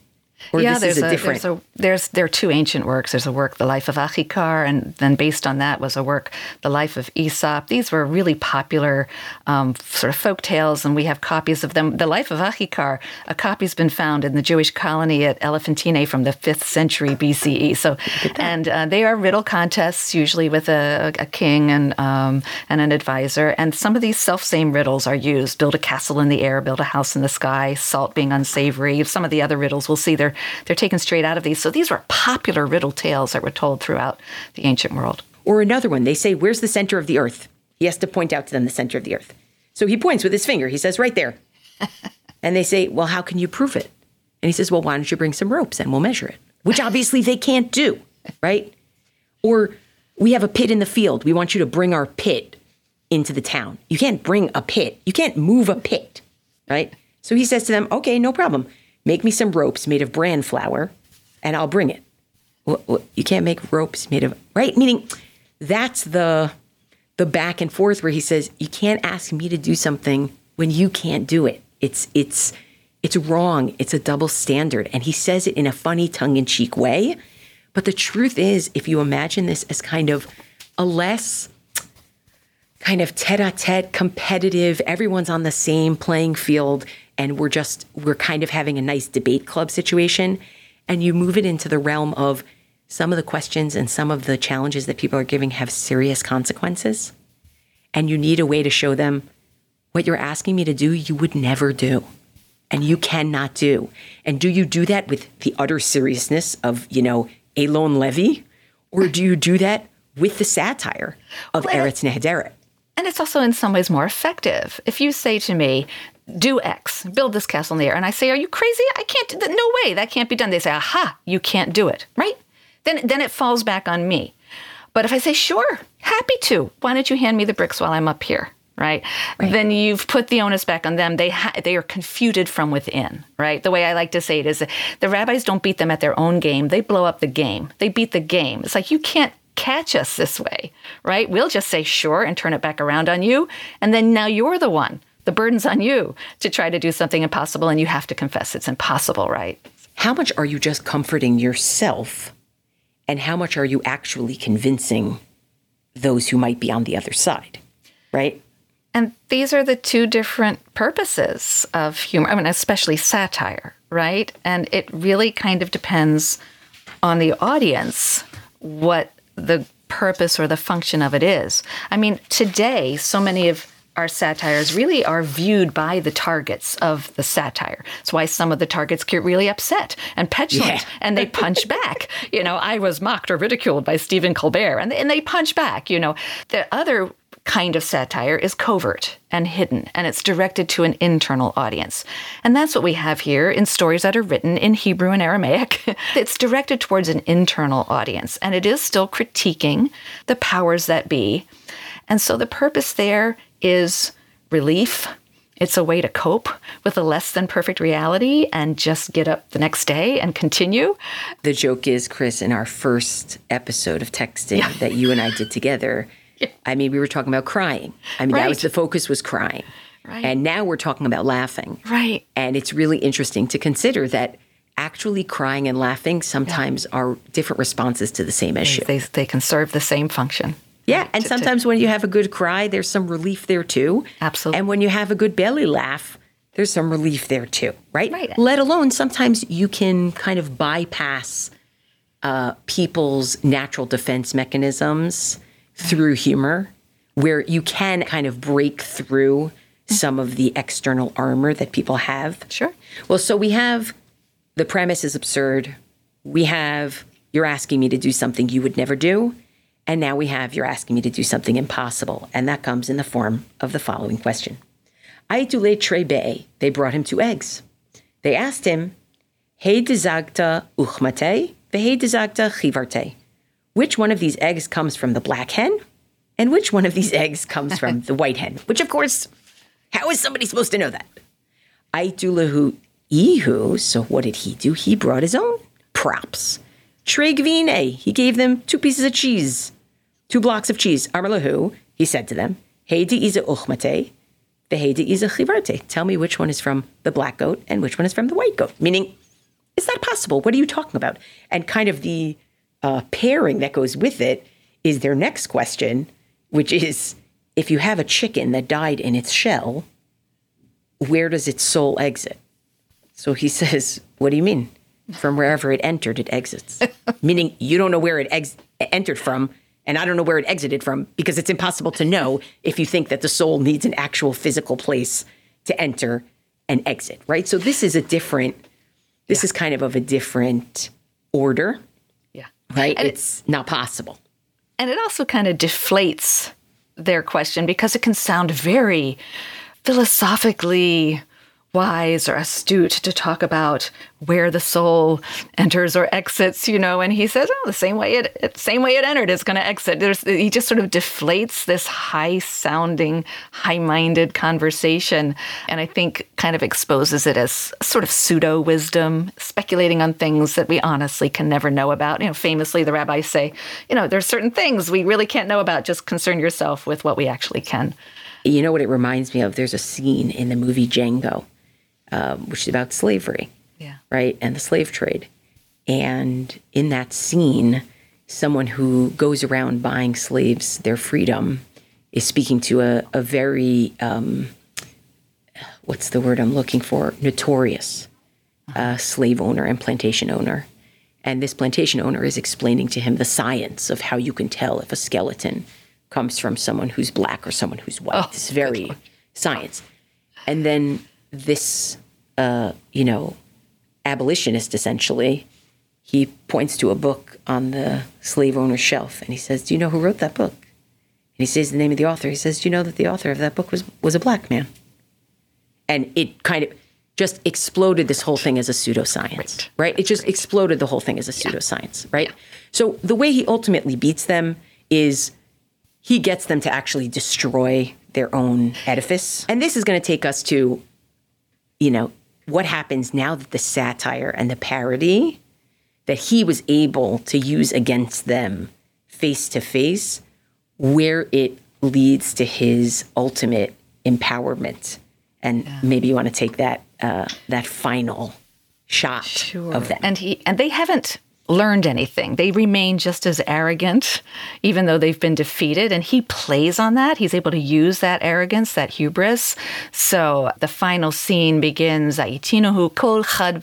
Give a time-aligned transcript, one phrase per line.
[0.53, 1.43] or yeah, there's a, a, different.
[1.43, 3.13] there's a there's there are two ancient works.
[3.13, 6.33] There's a work, The Life of Achikar, and then based on that was a work,
[6.63, 7.69] The Life of Aesop.
[7.69, 9.09] These were really popular
[9.47, 11.97] um, sort of folk tales, and we have copies of them.
[11.97, 16.25] The Life of Achikar, a copy's been found in the Jewish colony at Elephantine from
[16.25, 17.77] the fifth century BCE.
[17.77, 17.97] So,
[18.37, 22.93] and uh, they are riddle contests, usually with a, a king and um, and an
[22.93, 23.55] advisor.
[23.59, 26.61] And some of these self same riddles are used: build a castle in the air,
[26.61, 29.03] build a house in the sky, salt being unsavory.
[29.05, 31.61] Some of the other riddles we'll see they're they're taken straight out of these.
[31.61, 34.21] So these were popular riddle tales that were told throughout
[34.55, 35.23] the ancient world.
[35.45, 37.49] Or another one, they say, Where's the center of the earth?
[37.79, 39.35] He has to point out to them the center of the earth.
[39.75, 40.69] So he points with his finger.
[40.69, 41.37] He says, Right there.
[42.43, 43.91] and they say, Well, how can you prove it?
[44.43, 46.37] And he says, Well, why don't you bring some ropes and we'll measure it?
[46.63, 48.01] Which obviously they can't do,
[48.43, 48.73] right?
[49.43, 49.71] Or
[50.19, 51.25] we have a pit in the field.
[51.25, 52.57] We want you to bring our pit
[53.09, 53.79] into the town.
[53.89, 56.21] You can't bring a pit, you can't move a pit,
[56.69, 56.93] right?
[57.23, 58.67] So he says to them, Okay, no problem.
[59.05, 60.91] Make me some ropes made of bran flour
[61.43, 62.03] and I'll bring it.
[62.65, 64.77] Well, well, you can't make ropes made of right?
[64.77, 65.09] Meaning
[65.59, 66.53] that's the
[67.17, 70.71] the back and forth where he says you can't ask me to do something when
[70.71, 71.63] you can't do it.
[71.81, 72.53] It's it's
[73.03, 73.75] it's wrong.
[73.79, 74.91] It's a double standard.
[74.93, 77.17] And he says it in a funny tongue-in-cheek way.
[77.73, 80.27] But the truth is if you imagine this as kind of
[80.77, 81.49] a less
[82.81, 86.85] kind of tete-a-tete competitive everyone's on the same playing field
[87.21, 90.39] and we're just we're kind of having a nice debate club situation.
[90.89, 92.43] And you move it into the realm of
[92.89, 96.23] some of the questions and some of the challenges that people are giving have serious
[96.23, 97.13] consequences.
[97.93, 99.29] And you need a way to show them
[99.93, 102.05] what you're asking me to do you would never do.
[102.71, 103.91] And you cannot do.
[104.25, 108.45] And do you do that with the utter seriousness of you know Eylon Levy?
[108.91, 111.19] Or do you do that with the satire
[111.53, 112.53] of Well, Eretz Nehederet?
[113.01, 114.79] And it's also in some ways more effective.
[114.85, 115.87] If you say to me,
[116.39, 118.83] do X, build this castle in the air, and I say, are you crazy?
[118.97, 119.51] I can't, do that.
[119.51, 120.51] no way, that can't be done.
[120.51, 122.37] They say, aha, you can't do it, right?
[122.85, 124.35] Then, then it falls back on me.
[124.93, 127.93] But if I say, sure, happy to, why don't you hand me the bricks while
[127.93, 128.51] I'm up here?
[128.77, 129.05] Right?
[129.39, 131.19] Then you've put the onus back on them.
[131.19, 133.27] They ha- they are confuted from within.
[133.37, 133.63] Right?
[133.63, 134.65] The way I like to say it is,
[135.01, 136.69] the rabbis don't beat them at their own game.
[136.69, 137.69] They blow up the game.
[137.77, 138.63] They beat the game.
[138.65, 141.29] It's like you can't catch us this way, right?
[141.29, 143.49] We'll just say sure and turn it back around on you.
[143.83, 145.03] And then now you're the one.
[145.25, 148.55] The burden's on you to try to do something impossible, and you have to confess
[148.55, 149.59] it's impossible, right?
[150.01, 152.35] how much are you just comforting yourself
[153.07, 155.19] and how much are you actually convincing
[155.95, 157.59] those who might be on the other side
[158.13, 158.41] right
[158.95, 164.33] And these are the two different purposes of humor, I mean, especially satire, right?
[164.43, 166.39] And it really kind of depends
[167.03, 168.25] on the audience
[168.59, 171.63] what the purpose or the function of it is.
[171.91, 177.15] I mean, today, so many of our satires really are viewed by the targets of
[177.17, 177.85] the satire.
[177.99, 180.89] That's why some of the targets get really upset and petulant Yeah.
[181.01, 182.09] and they punch back.
[182.33, 185.91] You know, I was mocked or ridiculed by Stephen Colbert and, and they punch back.
[185.91, 186.15] You know,
[186.49, 187.11] the other
[187.45, 192.05] kind of satire is covert and hidden, and it's directed to an internal audience.
[192.45, 195.83] And that's what we have here in stories that are written in Hebrew and Aramaic.
[196.15, 199.91] it's directed towards an internal audience, and it is still critiquing
[200.27, 201.47] the powers that be.
[202.09, 204.13] And so the purpose there is
[204.51, 205.07] relief.
[205.57, 206.49] It's a way to cope
[206.85, 210.97] with a less than perfect reality and just get up the next day and continue.
[211.43, 215.51] the joke is chris in our first episode of texting that you and i did
[215.59, 216.49] together yeah.
[216.65, 219.63] i mean we were talking about crying i mean that was the focus was crying
[220.03, 220.25] Right.
[220.25, 222.27] and now we're talking about laughing Right.
[222.35, 224.39] and it's really interesting to consider that
[224.79, 229.43] actually crying and laughing sometimes are different responses to the same issue They, they can
[229.43, 230.55] serve the same function.
[230.91, 233.65] Yeah, and to- to- sometimes when you have a good cry, there's some relief there
[233.65, 234.05] too.
[234.21, 234.59] Absolutely.
[234.59, 236.19] And when you have a good belly laugh,
[236.55, 238.11] there's some relief there too, right?
[238.13, 238.37] Right.
[238.39, 241.51] Let alone sometimes you can kind of bypass
[242.23, 245.39] uh, people's natural defense mechanisms
[245.75, 246.69] through humor,
[247.15, 249.53] where you can kind of break through
[249.87, 252.45] some of the external armor that people have.
[252.51, 252.73] Sure.
[253.09, 253.95] Well, so we have
[254.57, 255.75] the premise is absurd.
[256.25, 259.35] We have you're asking me to do something you would never do.
[259.91, 262.31] And now we have you're asking me to do something impossible.
[262.33, 264.59] And that comes in the form of the following question.
[265.29, 267.63] Aitule trebe, they brought him two eggs.
[268.23, 268.95] They asked him,
[269.57, 273.17] Hey dezagta uchmate, vehe dezagta chivarte.
[273.73, 275.77] Which one of these eggs comes from the black hen?
[276.39, 278.61] And which one of these eggs comes from the white hen?
[278.67, 279.27] Which, of course,
[279.93, 281.07] how is somebody supposed to know that?
[281.93, 282.77] Aitulahu
[283.11, 284.73] ihu, so what did he do?
[284.73, 285.59] He brought his own
[285.95, 286.61] props.
[287.05, 289.73] Tregvine, he gave them two pieces of cheese,
[290.31, 291.09] two blocks of cheese.
[291.09, 292.57] Armalahu, he said to them,
[292.89, 294.13] Heidi iza uchmate,
[294.71, 295.83] Vehedi iza chivarte.
[295.89, 298.35] Tell me which one is from the black goat and which one is from the
[298.35, 298.73] white goat.
[298.81, 299.15] Meaning,
[299.77, 300.41] is that possible?
[300.41, 301.19] What are you talking about?
[301.51, 302.37] And kind of the
[302.83, 304.47] uh, pairing that goes with it
[304.85, 306.09] is their next question,
[306.51, 307.17] which is
[307.57, 309.85] if you have a chicken that died in its shell,
[310.99, 312.39] where does its soul exit?
[313.15, 314.71] So he says, What do you mean?
[315.13, 316.81] From wherever it entered, it exits.
[317.23, 319.51] Meaning you don't know where it ex- entered from,
[319.91, 322.87] and I don't know where it exited from because it's impossible to know if you
[322.87, 325.25] think that the soul needs an actual physical place
[325.65, 326.23] to enter
[326.69, 327.49] and exit, right?
[327.49, 328.55] So this is a different,
[329.27, 330.91] this is kind of of a different
[331.33, 331.81] order,
[332.33, 332.47] Yeah.
[332.77, 332.97] right?
[332.97, 334.21] And it's not possible.
[334.79, 336.53] And it also kind of deflates
[336.95, 339.19] their question because it can sound very
[339.83, 341.21] philosophically
[341.73, 343.91] wise or astute to talk about
[344.27, 345.21] where the soul
[345.57, 348.83] enters or exits, you know, and he says, "Oh, the same way it, it same
[348.83, 353.25] way it entered is going to exit." There's he just sort of deflates this high-sounding,
[353.53, 355.35] high-minded conversation,
[355.69, 360.57] and I think kind of exposes it as sort of pseudo wisdom, speculating on things
[360.57, 362.21] that we honestly can never know about.
[362.21, 363.53] You know, famously the rabbis say,
[363.89, 365.85] you know, there's certain things we really can't know about.
[365.85, 367.95] Just concern yourself with what we actually can.
[368.45, 369.55] You know what it reminds me of?
[369.55, 371.45] There's a scene in the movie Django,
[372.13, 373.97] um, which is about slavery, Yeah.
[374.11, 374.37] right?
[374.41, 375.27] And the slave trade.
[375.87, 377.83] And in that scene,
[378.27, 381.61] someone who goes around buying slaves their freedom
[382.13, 384.49] is speaking to a, a very, um,
[385.83, 387.15] what's the word I'm looking for?
[387.21, 388.09] Notorious
[388.75, 390.67] uh, slave owner and plantation owner.
[391.25, 394.81] And this plantation owner is explaining to him the science of how you can tell
[394.81, 395.65] if a skeleton
[396.09, 398.25] comes from someone who's black or someone who's white.
[398.33, 398.91] it's very
[399.35, 399.83] science.
[400.47, 401.97] And then this,
[402.39, 403.37] uh, you know,
[404.05, 405.47] abolitionist essentially,
[406.03, 409.79] he points to a book on the slave owner's shelf and he says, Do you
[409.79, 410.53] know who wrote that book?
[410.53, 412.29] And he says the name of the author.
[412.29, 414.51] He says, Do you know that the author of that book was, was a black
[414.51, 414.67] man?
[415.89, 416.73] And it kind of
[417.17, 419.99] just exploded this whole thing as a pseudoscience, right?
[419.99, 422.33] It just exploded the whole thing as a pseudoscience, right?
[422.73, 424.57] So the way he ultimately beats them
[424.89, 425.33] is
[426.01, 429.45] he gets them to actually destroy their own edifice.
[429.49, 430.83] And this is going to take us to,
[431.81, 432.13] you know,
[432.47, 435.41] what happens now that the satire and the parody
[436.07, 438.69] that he was able to use against them
[439.09, 440.23] face to face,
[440.77, 444.99] where it leads to his ultimate empowerment.
[445.43, 448.35] And maybe you want to take that uh, that final
[448.87, 450.01] shot of that.
[450.03, 451.19] And he and they haven't
[451.51, 452.37] learned anything.
[452.37, 454.23] They remain just as arrogant,
[454.63, 455.93] even though they've been defeated.
[455.93, 457.19] And he plays on that.
[457.19, 459.57] He's able to use that arrogance, that hubris.
[459.91, 462.19] So the final scene begins.
[462.19, 463.63] "Aitinohu kol chad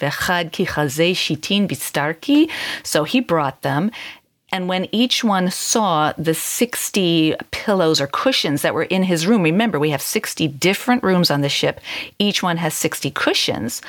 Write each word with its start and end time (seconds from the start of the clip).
ki 0.52 0.66
chazeh 0.66 1.16
shitin 1.16 1.68
bistarki." 1.68 2.50
So 2.84 3.06
he 3.06 3.20
brought 3.22 3.62
them. 3.62 3.92
And 4.50 4.70
when 4.70 4.88
each 4.94 5.26
one 5.26 5.52
saw 5.52 6.14
the 6.18 6.34
60 6.34 7.36
pillows 7.52 8.00
or 8.00 8.08
cushions 8.08 8.62
that 8.62 8.74
were 8.74 8.84
in 8.84 9.04
his 9.04 9.28
room, 9.28 9.44
remember 9.44 9.78
we 9.78 9.90
have 9.90 10.02
60 10.02 10.48
different 10.48 11.04
rooms 11.04 11.30
on 11.30 11.42
the 11.42 11.50
ship. 11.50 11.82
Each 12.18 12.42
one 12.42 12.56
has 12.56 12.74
60 12.74 13.12
cushions. 13.12 13.82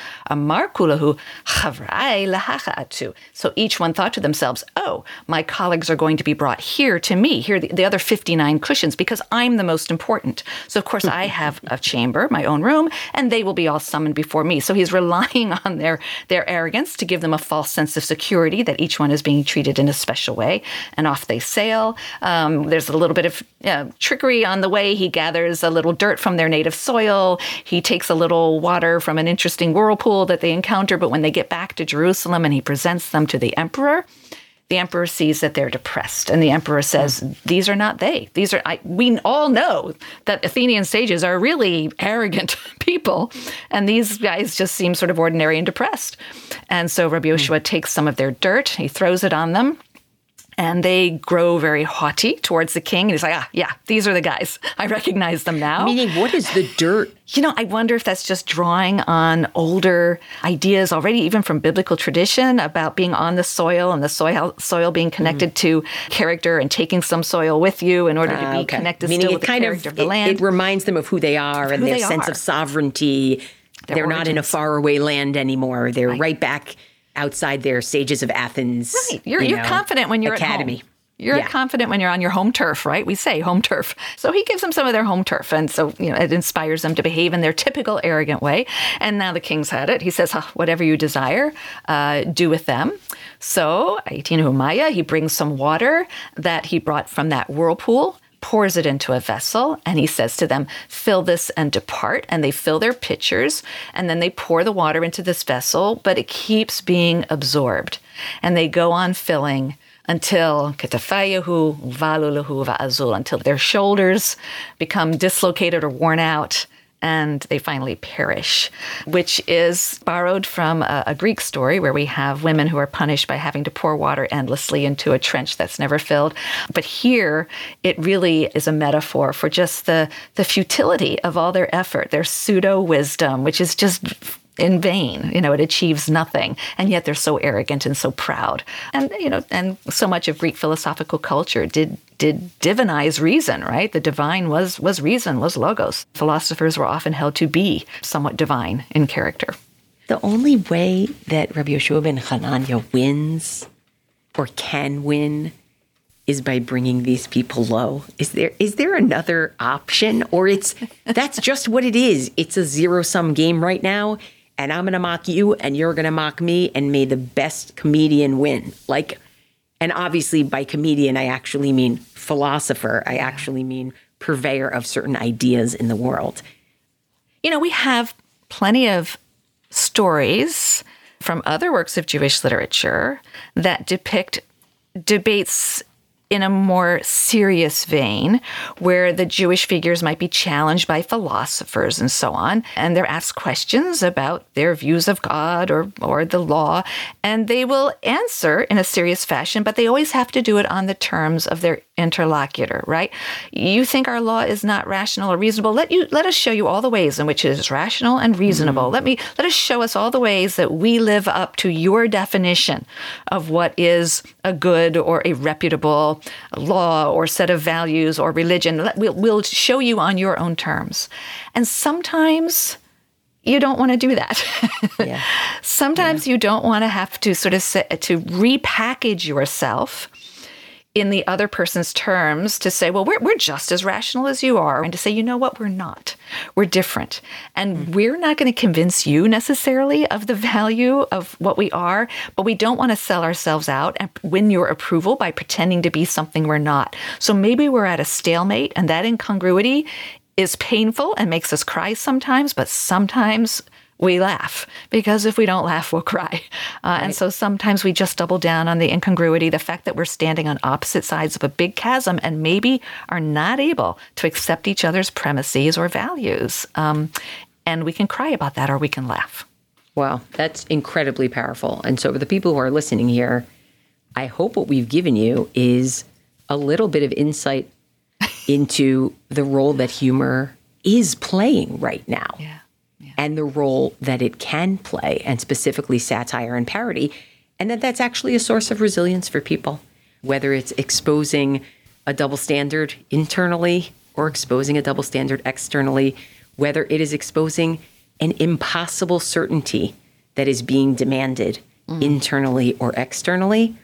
So 3.33 3.53
each 3.55 3.79
one 3.79 3.93
thought 3.93 4.11
to 4.13 4.19
themselves, 4.19 4.65
oh, 4.75 5.05
my 5.27 5.43
colleagues 5.43 5.89
are 5.89 5.95
going 5.95 6.17
to 6.17 6.25
be 6.25 6.33
brought 6.33 6.59
here 6.59 6.99
to 6.99 7.15
me, 7.15 7.39
here 7.39 7.61
the, 7.61 7.69
the 7.69 7.85
other 7.85 7.99
59 7.99 8.59
cushions, 8.59 8.97
because 8.97 9.21
I'm 9.31 9.55
the 9.55 9.63
most 9.63 9.89
important. 9.89 10.43
So 10.67 10.77
of 10.77 10.83
course 10.83 11.05
I 11.05 11.27
have 11.27 11.61
a 11.67 11.77
chamber, 11.77 12.27
my 12.29 12.43
own 12.43 12.63
room, 12.63 12.89
and 13.13 13.31
they 13.31 13.43
will 13.43 13.53
be 13.53 13.69
all 13.69 13.79
summoned 13.79 14.15
before 14.15 14.43
me. 14.43 14.59
So 14.59 14.73
he's 14.73 14.91
relying 14.91 15.53
on 15.63 15.77
their, 15.77 15.99
their 16.27 16.47
arrogance 16.49 16.97
to 16.97 17.05
give 17.05 17.21
them 17.21 17.33
a 17.33 17.37
false 17.37 17.71
sense 17.71 17.95
of 17.95 18.03
security 18.03 18.61
that 18.63 18.81
each 18.81 18.99
one 18.99 19.11
is 19.11 19.21
being 19.21 19.45
treated 19.45 19.79
in 19.79 19.87
a 19.87 19.93
special 19.93 20.35
way 20.35 20.48
and 20.97 21.07
off 21.07 21.27
they 21.27 21.39
sail. 21.39 21.97
Um, 22.21 22.63
there's 22.63 22.89
a 22.89 22.97
little 22.97 23.13
bit 23.13 23.25
of 23.25 23.43
uh, 23.63 23.85
trickery 23.99 24.45
on 24.45 24.61
the 24.61 24.69
way. 24.69 24.95
He 24.95 25.09
gathers 25.09 25.63
a 25.63 25.69
little 25.69 25.93
dirt 25.93 26.19
from 26.19 26.37
their 26.37 26.49
native 26.49 26.75
soil. 26.75 27.39
He 27.63 27.81
takes 27.81 28.09
a 28.09 28.15
little 28.15 28.59
water 28.59 28.99
from 28.99 29.17
an 29.17 29.27
interesting 29.27 29.73
whirlpool 29.73 30.25
that 30.27 30.41
they 30.41 30.51
encounter. 30.51 30.97
But 30.97 31.09
when 31.09 31.21
they 31.21 31.31
get 31.31 31.49
back 31.49 31.73
to 31.75 31.85
Jerusalem 31.85 32.45
and 32.45 32.53
he 32.53 32.61
presents 32.61 33.09
them 33.11 33.27
to 33.27 33.37
the 33.37 33.55
emperor, 33.57 34.05
the 34.69 34.77
emperor 34.77 35.07
sees 35.07 35.41
that 35.41 35.55
they're 35.55 35.71
depressed, 35.71 36.29
and 36.29 36.43
the 36.43 36.51
emperor 36.51 36.83
says, 36.83 37.23
"These 37.43 37.67
are 37.67 37.75
not 37.75 37.97
they. 37.97 38.29
These 38.35 38.53
are 38.53 38.61
I, 38.65 38.79
we 38.83 39.17
all 39.25 39.49
know 39.49 39.95
that 40.25 40.45
Athenian 40.45 40.85
sages 40.85 41.23
are 41.23 41.39
really 41.39 41.91
arrogant 41.97 42.55
people, 42.79 43.31
and 43.71 43.89
these 43.89 44.19
guys 44.19 44.55
just 44.55 44.75
seem 44.75 44.93
sort 44.93 45.09
of 45.09 45.19
ordinary 45.19 45.57
and 45.57 45.65
depressed." 45.65 46.17
And 46.69 46.91
so 46.91 47.07
Rabbi 47.07 47.29
Yoshua 47.29 47.63
takes 47.63 47.91
some 47.91 48.07
of 48.07 48.17
their 48.17 48.29
dirt, 48.29 48.69
he 48.69 48.87
throws 48.87 49.23
it 49.23 49.33
on 49.33 49.53
them, 49.53 49.79
and 50.59 50.83
they 50.83 51.11
grow 51.11 51.57
very 51.57 51.83
haughty 51.83 52.35
towards 52.35 52.73
the 52.73 52.81
king. 52.81 53.03
And 53.03 53.11
he's 53.11 53.23
like, 53.23 53.33
ah, 53.33 53.47
yeah, 53.53 53.71
these 53.85 54.09
are 54.09 54.13
the 54.13 54.19
guys. 54.19 54.59
I 54.77 54.87
recognize 54.87 55.45
them 55.45 55.57
now. 55.57 55.85
Meaning, 55.85 56.09
what 56.19 56.33
is 56.33 56.53
the 56.53 56.69
dirt? 56.75 57.15
You 57.27 57.41
know, 57.41 57.53
I 57.55 57.63
wonder 57.63 57.95
if 57.95 58.03
that's 58.03 58.23
just 58.23 58.45
drawing 58.45 58.99
on 59.01 59.49
older 59.55 60.19
ideas 60.43 60.91
already, 60.91 61.19
even 61.19 61.43
from 61.43 61.59
biblical 61.59 61.95
tradition, 61.95 62.59
about 62.59 62.97
being 62.97 63.13
on 63.13 63.35
the 63.35 63.43
soil 63.43 63.93
and 63.93 64.03
the 64.03 64.09
soil 64.09 64.53
soil 64.57 64.91
being 64.91 65.09
connected 65.09 65.51
mm. 65.51 65.55
to 65.55 65.83
character 66.09 66.59
and 66.59 66.69
taking 66.69 67.01
some 67.01 67.23
soil 67.23 67.61
with 67.61 67.81
you 67.81 68.07
in 68.07 68.17
order 68.17 68.33
to 68.33 68.39
be 68.39 68.45
uh, 68.45 68.59
okay. 68.61 68.77
connected 68.77 69.09
Meaning 69.09 69.27
still 69.27 69.33
with 69.35 69.41
the 69.41 69.47
character 69.47 69.89
of, 69.89 69.93
of 69.93 69.95
the 69.95 70.03
it, 70.03 70.07
land. 70.07 70.31
It 70.31 70.41
reminds 70.41 70.83
them 70.83 70.97
of 70.97 71.07
who 71.07 71.21
they 71.21 71.37
are 71.37 71.69
who 71.69 71.75
and 71.75 71.83
their 71.83 71.99
sense 71.99 72.27
are. 72.27 72.31
of 72.31 72.37
sovereignty. 72.37 73.41
Their 73.87 73.95
They're 73.95 74.05
origins. 74.05 74.19
not 74.19 74.27
in 74.27 74.37
a 74.37 74.43
faraway 74.43 74.99
land 74.99 75.37
anymore. 75.37 75.93
They're 75.93 76.09
right, 76.09 76.19
right 76.19 76.39
back 76.39 76.75
outside 77.15 77.63
their 77.63 77.81
sages 77.81 78.23
of 78.23 78.29
Athens. 78.31 78.95
Right. 79.11 79.21
You're, 79.25 79.43
you 79.43 79.57
are 79.57 79.65
confident 79.65 80.09
when 80.09 80.21
you're 80.21 80.33
academy. 80.33 80.75
At 80.75 80.81
home. 80.81 80.89
You're 81.19 81.37
yeah. 81.37 81.47
confident 81.47 81.89
when 81.89 81.99
you're 81.99 82.09
on 82.09 82.21
your 82.21 82.29
home 82.29 82.53
turf, 82.53 82.85
right? 82.85 83.05
We 83.05 83.13
say 83.13 83.41
home 83.41 83.61
turf. 83.61 83.93
So 84.15 84.31
he 84.31 84.43
gives 84.45 84.61
them 84.61 84.71
some 84.71 84.87
of 84.87 84.93
their 84.93 85.03
home 85.03 85.25
turf. 85.25 85.51
And 85.51 85.69
so, 85.69 85.93
you 85.99 86.11
know, 86.11 86.15
it 86.15 86.31
inspires 86.31 86.81
them 86.81 86.95
to 86.95 87.03
behave 87.03 87.33
in 87.33 87.41
their 87.41 87.51
typical 87.51 87.99
arrogant 88.05 88.41
way. 88.41 88.65
And 89.01 89.17
now 89.17 89.33
the 89.33 89.41
king's 89.41 89.69
had 89.69 89.89
it. 89.89 90.01
He 90.01 90.11
says, 90.11 90.31
huh, 90.31 90.43
whatever 90.53 90.81
you 90.81 90.95
desire, 90.95 91.51
uh, 91.89 92.23
do 92.23 92.49
with 92.49 92.67
them. 92.67 92.97
So, 93.39 93.99
Aitin 94.07 94.39
Humaya, 94.39 94.91
he 94.91 95.01
brings 95.01 95.33
some 95.33 95.57
water 95.57 96.07
that 96.37 96.67
he 96.67 96.79
brought 96.79 97.09
from 97.09 97.27
that 97.29 97.49
whirlpool 97.49 98.17
pours 98.41 98.77
it 98.77 98.85
into 98.85 99.13
a 99.13 99.19
vessel 99.19 99.79
and 99.85 99.99
he 99.99 100.07
says 100.07 100.37
to 100.37 100.47
them, 100.47 100.67
Fill 100.87 101.21
this 101.21 101.49
and 101.51 101.71
depart. 101.71 102.25
And 102.29 102.43
they 102.43 102.51
fill 102.51 102.79
their 102.79 102.93
pitchers 102.93 103.63
and 103.93 104.09
then 104.09 104.19
they 104.19 104.29
pour 104.29 104.63
the 104.63 104.71
water 104.71 105.03
into 105.03 105.21
this 105.21 105.43
vessel, 105.43 105.95
but 106.03 106.17
it 106.17 106.27
keeps 106.27 106.81
being 106.81 107.25
absorbed. 107.29 107.99
And 108.41 108.55
they 108.55 108.67
go 108.67 108.91
on 108.91 109.13
filling 109.13 109.77
until 110.07 110.73
until 113.13 113.37
their 113.39 113.57
shoulders 113.59 114.35
become 114.79 115.11
dislocated 115.11 115.83
or 115.83 115.89
worn 115.89 116.19
out 116.19 116.65
and 117.01 117.41
they 117.49 117.59
finally 117.59 117.95
perish, 117.95 118.69
which 119.05 119.41
is 119.47 119.99
borrowed 120.05 120.45
from 120.45 120.81
a, 120.81 121.03
a, 121.07 121.15
Greek 121.15 121.39
story 121.41 121.79
where 121.79 121.93
we 121.93 122.05
have 122.05 122.43
women 122.43 122.67
who 122.67 122.77
are 122.77 122.87
punished 122.87 123.27
by 123.27 123.35
having 123.35 123.63
to 123.63 123.71
pour 123.71 123.95
water 123.95 124.27
endlessly 124.31 124.85
into 124.85 125.13
a 125.13 125.19
trench 125.19 125.57
that's 125.57 125.79
never 125.79 125.97
filled. 125.97 126.33
But 126.73 126.85
here, 126.85 127.47
it 127.83 127.97
really 127.97 128.45
is 128.55 128.67
a 128.67 128.71
metaphor 128.71 129.33
for 129.33 129.49
just 129.49 129.85
the, 129.85 130.09
the 130.35 130.43
futility 130.43 131.21
of 131.23 131.37
all 131.37 131.51
their 131.51 131.73
effort, 131.73 132.11
their 132.11 132.23
pseudo 132.23 132.81
wisdom, 132.81 133.43
which 133.43 133.61
is 133.61 133.75
just 133.75 134.03
in 134.57 134.81
vain. 134.81 135.31
You 135.33 135.41
know, 135.41 135.53
it 135.53 135.61
achieves 135.61 136.09
nothing, 136.09 136.57
and 136.77 136.89
yet 136.89 137.05
they're 137.05 137.15
so 137.15 137.37
arrogant 137.37 137.85
and 137.85 137.95
so 137.95 138.11
proud. 138.11 138.63
And 138.93 139.11
you 139.19 139.29
know, 139.29 139.43
and 139.49 139.77
so 139.89 140.07
much 140.07 140.27
of 140.27 140.37
Greek 140.37 140.57
philosophical 140.57 141.17
culture 141.17 141.65
did 141.65 141.97
did 142.19 142.51
divinize 142.59 143.19
reason, 143.19 143.63
right? 143.63 143.91
The 143.91 143.99
divine 143.99 144.49
was 144.49 144.79
was 144.79 145.01
reason, 145.01 145.39
was 145.39 145.57
logos. 145.57 146.05
Philosophers 146.13 146.77
were 146.77 146.85
often 146.85 147.13
held 147.13 147.33
to 147.35 147.47
be 147.47 147.85
somewhat 148.01 148.37
divine 148.37 148.85
in 148.91 149.07
character. 149.07 149.55
The 150.07 150.21
only 150.21 150.57
way 150.57 151.07
that 151.27 151.55
Rabbi 151.55 151.71
Yehoshua 151.71 152.03
ben 152.03 152.17
Hanania 152.19 152.83
wins 152.93 153.67
or 154.37 154.47
can 154.55 155.03
win 155.03 155.51
is 156.27 156.41
by 156.41 156.59
bringing 156.59 157.03
these 157.03 157.25
people 157.25 157.63
low. 157.63 158.03
Is 158.19 158.33
there 158.33 158.51
is 158.59 158.75
there 158.75 158.95
another 158.95 159.55
option 159.59 160.23
or 160.29 160.47
it's 160.47 160.75
that's 161.05 161.39
just 161.41 161.67
what 161.67 161.83
it 161.83 161.95
is. 161.95 162.31
It's 162.37 162.57
a 162.57 162.63
zero 162.63 163.01
sum 163.01 163.33
game 163.33 163.63
right 163.63 163.81
now 163.81 164.19
and 164.59 164.73
I'm 164.73 164.83
going 164.83 164.93
to 164.93 164.99
mock 164.99 165.29
you 165.29 165.53
and 165.53 165.77
you're 165.77 165.93
going 165.93 166.03
to 166.03 166.11
mock 166.11 166.41
me 166.41 166.69
and 166.75 166.91
may 166.91 167.05
the 167.05 167.15
best 167.15 167.77
comedian 167.77 168.39
win. 168.39 168.73
Like, 168.89 169.17
and 169.79 169.91
obviously 169.93 170.43
by 170.43 170.63
comedian, 170.63 171.17
I 171.17 171.25
actually 171.25 171.71
mean 171.71 171.97
philosopher. 171.97 173.03
I 173.05 173.17
actually 173.17 173.63
mean 173.63 173.93
purveyor 174.19 174.67
of 174.67 174.85
certain 174.85 175.15
ideas 175.15 175.73
in 175.73 175.87
the 175.87 175.95
world. 175.95 176.41
You 177.43 177.49
know, 177.49 177.59
we 177.59 177.69
have 177.69 178.13
plenty 178.49 178.89
of 178.89 179.17
stories 179.69 180.83
from 181.21 181.41
other 181.45 181.71
works 181.71 181.97
of 181.97 182.05
Jewish 182.05 182.43
literature 182.43 183.21
that 183.55 183.87
depict 183.87 184.41
debates 185.03 185.83
in 186.29 186.43
a 186.43 186.49
more 186.49 186.99
serious 187.03 187.85
vein, 187.85 188.39
where 188.77 189.11
the 189.11 189.25
Jewish 189.25 189.65
figures 189.65 190.03
might 190.03 190.19
be 190.19 190.27
challenged 190.27 190.87
by 190.87 191.01
philosophers 191.01 191.99
and 191.99 192.11
so 192.11 192.33
on, 192.33 192.63
and 192.75 192.95
they're 192.95 193.05
asked 193.05 193.35
questions 193.35 194.03
about 194.03 194.45
their 194.53 194.75
views 194.75 195.07
of 195.07 195.21
God 195.21 195.71
or, 195.71 195.91
or 196.01 196.25
the 196.25 196.39
law, 196.39 196.83
and 197.23 197.47
they 197.47 197.65
will 197.65 197.91
answer 198.03 198.61
in 198.61 198.77
a 198.77 198.83
serious 198.83 199.25
fashion, 199.25 199.63
but 199.63 199.75
they 199.75 199.87
always 199.87 200.11
have 200.11 200.31
to 200.31 200.41
do 200.41 200.57
it 200.57 200.69
on 200.69 200.85
the 200.85 200.93
terms 200.93 201.47
of 201.47 201.61
their 201.61 201.81
interlocutor, 201.99 202.83
right? 202.87 203.11
You 203.51 203.85
think 203.85 204.07
our 204.07 204.21
law 204.21 204.39
is 204.39 204.63
not 204.63 204.87
rational 204.87 205.31
or 205.31 205.37
reasonable. 205.37 205.73
Let 205.73 205.91
you 205.91 206.07
let 206.11 206.25
us 206.25 206.33
show 206.33 206.51
you 206.51 206.67
all 206.67 206.81
the 206.81 206.89
ways 206.89 207.19
in 207.19 207.27
which 207.27 207.43
it 207.45 207.49
is 207.49 207.69
rational 207.69 208.17
and 208.17 208.39
reasonable. 208.39 208.83
Mm-hmm. 208.83 208.93
Let 208.93 209.03
me 209.03 209.17
let 209.37 209.45
us 209.45 209.53
show 209.53 209.81
us 209.81 209.95
all 209.95 210.09
the 210.09 210.19
ways 210.19 210.55
that 210.55 210.71
we 210.71 210.99
live 210.99 211.27
up 211.27 211.57
to 211.57 211.69
your 211.69 212.07
definition 212.07 212.85
of 213.31 213.49
what 213.49 213.73
is 213.77 214.23
a 214.43 214.53
good 214.53 214.95
or 214.95 215.21
a 215.25 215.33
reputable 215.33 216.21
law 216.57 217.11
or 217.11 217.27
set 217.27 217.49
of 217.49 217.61
values 217.61 218.17
or 218.17 218.31
religion. 218.31 218.89
We'll, 218.95 219.13
we'll 219.13 219.41
show 219.43 219.79
you 219.79 219.99
on 219.99 220.17
your 220.17 220.39
own 220.39 220.55
terms. 220.55 221.09
And 221.53 221.67
sometimes 221.67 222.77
you 223.43 223.59
don't 223.59 223.79
want 223.79 223.91
to 223.91 223.97
do 223.97 224.15
that. 224.15 224.43
yeah. 224.99 225.21
Sometimes 225.61 226.27
yeah. 226.27 226.33
you 226.33 226.37
don't 226.37 226.63
want 226.63 226.83
to 226.83 226.87
have 226.87 227.19
to 227.21 227.33
sort 227.33 227.53
of 227.53 227.61
to 227.61 228.19
repackage 228.19 229.25
yourself 229.25 230.09
in 230.95 231.11
the 231.11 231.25
other 231.27 231.47
person's 231.47 231.93
terms 231.93 232.57
to 232.59 232.71
say, 232.71 232.89
well, 232.89 233.05
we're, 233.05 233.19
we're 233.19 233.37
just 233.37 233.71
as 233.71 233.85
rational 233.85 234.25
as 234.25 234.41
you 234.41 234.57
are, 234.57 234.83
and 234.83 234.91
to 234.91 234.97
say, 234.97 235.11
you 235.11 235.21
know 235.21 235.37
what, 235.37 235.59
we're 235.59 235.67
not. 235.67 236.15
We're 236.55 236.65
different. 236.65 237.21
And 237.55 237.77
mm-hmm. 237.77 237.91
we're 237.91 238.17
not 238.17 238.37
going 238.37 238.51
to 238.51 238.59
convince 238.59 239.05
you 239.05 239.27
necessarily 239.27 240.09
of 240.09 240.25
the 240.25 240.33
value 240.33 241.01
of 241.11 241.35
what 241.39 241.57
we 241.57 241.69
are, 241.71 242.07
but 242.35 242.43
we 242.43 242.55
don't 242.55 242.77
want 242.77 242.91
to 242.91 242.95
sell 242.95 243.23
ourselves 243.23 243.69
out 243.69 243.97
and 243.99 244.09
win 244.23 244.49
your 244.49 244.67
approval 244.67 245.15
by 245.15 245.29
pretending 245.29 245.83
to 245.83 245.91
be 245.91 246.05
something 246.05 246.47
we're 246.47 246.57
not. 246.57 246.95
So 247.19 247.35
maybe 247.35 247.69
we're 247.69 247.85
at 247.85 247.99
a 247.99 248.05
stalemate, 248.05 248.73
and 248.75 248.89
that 248.89 249.05
incongruity 249.05 249.85
is 250.37 250.55
painful 250.55 251.13
and 251.17 251.29
makes 251.29 251.53
us 251.53 251.63
cry 251.63 251.93
sometimes, 251.93 252.53
but 252.53 252.67
sometimes 252.67 253.61
we 253.99 254.19
laugh 254.19 254.65
because 254.89 255.25
if 255.25 255.37
we 255.37 255.45
don't 255.45 255.65
laugh, 255.65 255.91
we'll 255.91 256.01
cry. 256.01 256.41
Uh, 256.83 256.87
right. 256.87 257.03
And 257.03 257.15
so 257.15 257.29
sometimes 257.29 257.83
we 257.83 257.91
just 257.91 258.17
double 258.17 258.39
down 258.39 258.67
on 258.67 258.79
the 258.79 258.91
incongruity, 258.91 259.49
the 259.49 259.59
fact 259.59 259.85
that 259.85 259.95
we're 259.95 260.05
standing 260.05 260.47
on 260.47 260.57
opposite 260.63 261.03
sides 261.03 261.35
of 261.35 261.43
a 261.43 261.49
big 261.49 261.75
chasm 261.75 262.19
and 262.23 262.41
maybe 262.41 262.81
are 263.09 263.19
not 263.19 263.59
able 263.59 263.99
to 264.15 264.25
accept 264.25 264.67
each 264.67 264.85
other's 264.85 265.09
premises 265.09 265.77
or 265.77 265.89
values. 265.89 266.65
Um, 266.75 267.11
and 267.65 267.83
we 267.83 267.91
can 267.91 268.07
cry 268.07 268.29
about 268.29 268.55
that 268.55 268.69
or 268.69 268.77
we 268.77 268.87
can 268.87 269.07
laugh. 269.07 269.45
Wow, 269.95 270.21
that's 270.31 270.63
incredibly 270.65 271.27
powerful. 271.27 271.81
And 271.83 271.99
so, 271.99 272.13
for 272.13 272.19
the 272.19 272.25
people 272.25 272.53
who 272.53 272.59
are 272.59 272.71
listening 272.71 273.09
here, 273.09 273.45
I 274.15 274.27
hope 274.27 274.55
what 274.55 274.67
we've 274.67 274.87
given 274.87 275.17
you 275.17 275.49
is 275.53 276.05
a 276.47 276.55
little 276.55 276.87
bit 276.87 277.03
of 277.03 277.11
insight 277.13 277.69
into 278.47 279.13
the 279.27 279.43
role 279.43 279.73
that 279.73 279.91
humor 279.91 280.55
is 280.85 281.15
playing 281.15 281.81
right 281.81 282.07
now. 282.07 282.27
Yeah 282.39 282.59
and 283.19 283.37
the 283.37 283.43
role 283.43 283.93
that 283.99 284.21
it 284.21 284.39
can 284.39 284.77
play, 284.77 285.21
and 285.25 285.41
specifically 285.41 285.99
satire 285.99 286.55
and 286.55 286.65
parody, 286.65 287.11
and 287.59 287.69
that 287.69 287.81
that's 287.81 287.99
actually 287.99 288.33
a 288.33 288.39
source 288.39 288.71
of 288.71 288.79
resilience 288.79 289.27
for 289.27 289.41
people, 289.41 289.81
whether 290.21 290.53
it's 290.53 290.71
exposing 290.77 291.59
a 292.07 292.13
double 292.13 292.37
standard 292.37 292.93
internally 293.11 293.91
or 294.13 294.27
exposing 294.29 294.77
a 294.77 294.81
double 294.81 295.03
standard 295.03 295.41
externally, 295.45 296.15
whether 296.55 296.87
it 296.89 297.01
is 297.01 297.11
exposing 297.11 297.77
an 298.21 298.31
impossible 298.39 299.19
certainty 299.19 299.93
that 300.35 300.47
is 300.47 300.61
being 300.61 300.95
demanded 300.95 301.59
mm. 301.89 302.01
internally 302.01 302.77
or 302.79 302.93
externally. 302.95 303.75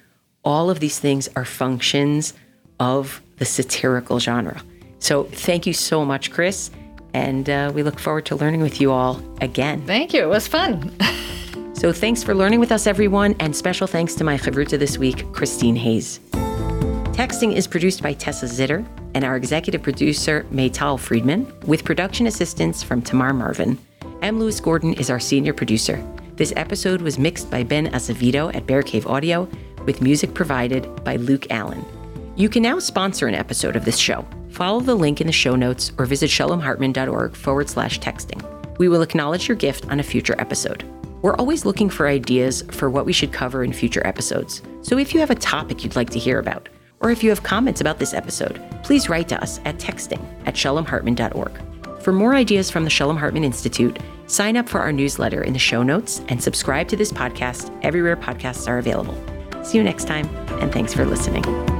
All 0.45 0.69
of 0.69 0.79
these 0.79 0.97
things 0.97 1.27
are 1.35 1.43
functions 1.43 2.33
of 2.79 3.21
the 3.35 3.45
satirical 3.45 4.17
genre. 4.17 4.63
So, 4.99 5.25
thank 5.25 5.67
you 5.67 5.73
so 5.73 6.05
much, 6.05 6.31
Chris. 6.31 6.71
And 7.15 7.49
uh, 7.49 7.71
we 7.73 7.81
look 7.81 7.97
forward 7.97 8.25
to 8.25 8.35
learning 8.35 8.59
with 8.59 8.81
you 8.81 8.91
all 8.91 9.21
again. 9.39 9.81
Thank 9.85 10.13
you. 10.13 10.21
It 10.21 10.27
was 10.27 10.49
fun. 10.49 10.93
so 11.73 11.93
thanks 11.93 12.21
for 12.21 12.35
learning 12.35 12.59
with 12.59 12.73
us, 12.73 12.87
everyone. 12.87 13.37
And 13.39 13.55
special 13.55 13.87
thanks 13.87 14.15
to 14.15 14.25
my 14.25 14.37
chavruta 14.37 14.77
this 14.77 14.97
week, 14.97 15.31
Christine 15.31 15.77
Hayes. 15.77 16.19
Texting 17.13 17.55
is 17.55 17.67
produced 17.67 18.03
by 18.03 18.11
Tessa 18.11 18.47
Zitter 18.47 18.85
and 19.13 19.23
our 19.23 19.37
executive 19.37 19.81
producer, 19.81 20.45
Maytal 20.51 20.99
Friedman, 20.99 21.49
with 21.65 21.85
production 21.85 22.27
assistance 22.27 22.83
from 22.83 23.01
Tamar 23.01 23.33
Marvin. 23.33 23.79
M. 24.21 24.37
Lewis 24.37 24.59
Gordon 24.59 24.93
is 24.95 25.09
our 25.09 25.19
senior 25.21 25.53
producer. 25.53 26.05
This 26.35 26.51
episode 26.57 27.01
was 27.01 27.17
mixed 27.17 27.49
by 27.49 27.63
Ben 27.63 27.87
Azevedo 27.93 28.53
at 28.53 28.67
Bear 28.67 28.83
Cave 28.83 29.07
Audio, 29.07 29.47
with 29.85 30.01
music 30.01 30.33
provided 30.33 31.01
by 31.05 31.15
Luke 31.15 31.49
Allen. 31.49 31.85
You 32.35 32.49
can 32.49 32.61
now 32.61 32.79
sponsor 32.79 33.27
an 33.27 33.35
episode 33.35 33.77
of 33.77 33.85
this 33.85 33.97
show 33.97 34.27
follow 34.55 34.79
the 34.79 34.95
link 34.95 35.19
in 35.19 35.27
the 35.27 35.33
show 35.33 35.55
notes 35.55 35.91
or 35.97 36.05
visit 36.05 36.29
shalomhartman.org 36.29 37.35
forward 37.35 37.69
slash 37.69 37.99
texting. 37.99 38.41
We 38.79 38.87
will 38.87 39.01
acknowledge 39.01 39.49
your 39.49 39.57
gift 39.57 39.85
on 39.89 39.99
a 39.99 40.03
future 40.03 40.35
episode. 40.39 40.83
We're 41.21 41.35
always 41.35 41.65
looking 41.65 41.89
for 41.89 42.07
ideas 42.07 42.63
for 42.71 42.89
what 42.89 43.05
we 43.05 43.11
should 43.11 43.33
cover 43.33 43.63
in 43.63 43.73
future 43.73 44.05
episodes. 44.07 44.61
So 44.81 44.97
if 44.97 45.13
you 45.13 45.19
have 45.19 45.29
a 45.29 45.35
topic 45.35 45.83
you'd 45.83 45.97
like 45.97 46.09
to 46.11 46.19
hear 46.19 46.39
about, 46.39 46.69
or 47.01 47.11
if 47.11 47.21
you 47.21 47.29
have 47.31 47.43
comments 47.43 47.81
about 47.81 47.99
this 47.99 48.13
episode, 48.13 48.61
please 48.83 49.09
write 49.09 49.27
to 49.29 49.41
us 49.41 49.59
at 49.65 49.77
texting 49.77 50.23
at 50.45 50.55
shalomhartman.org. 50.55 52.01
For 52.01 52.13
more 52.13 52.35
ideas 52.35 52.69
from 52.69 52.85
the 52.85 52.89
Shalom 52.89 53.17
Hartman 53.17 53.43
Institute, 53.43 53.99
sign 54.27 54.55
up 54.55 54.69
for 54.69 54.79
our 54.79 54.93
newsletter 54.93 55.43
in 55.43 55.51
the 55.51 55.59
show 55.59 55.83
notes 55.83 56.21
and 56.29 56.41
subscribe 56.41 56.87
to 56.89 56.95
this 56.95 57.11
podcast 57.11 57.77
everywhere 57.83 58.15
podcasts 58.15 58.69
are 58.69 58.77
available. 58.77 59.17
See 59.65 59.77
you 59.77 59.83
next 59.83 60.05
time, 60.05 60.27
and 60.61 60.71
thanks 60.71 60.93
for 60.93 61.05
listening. 61.05 61.74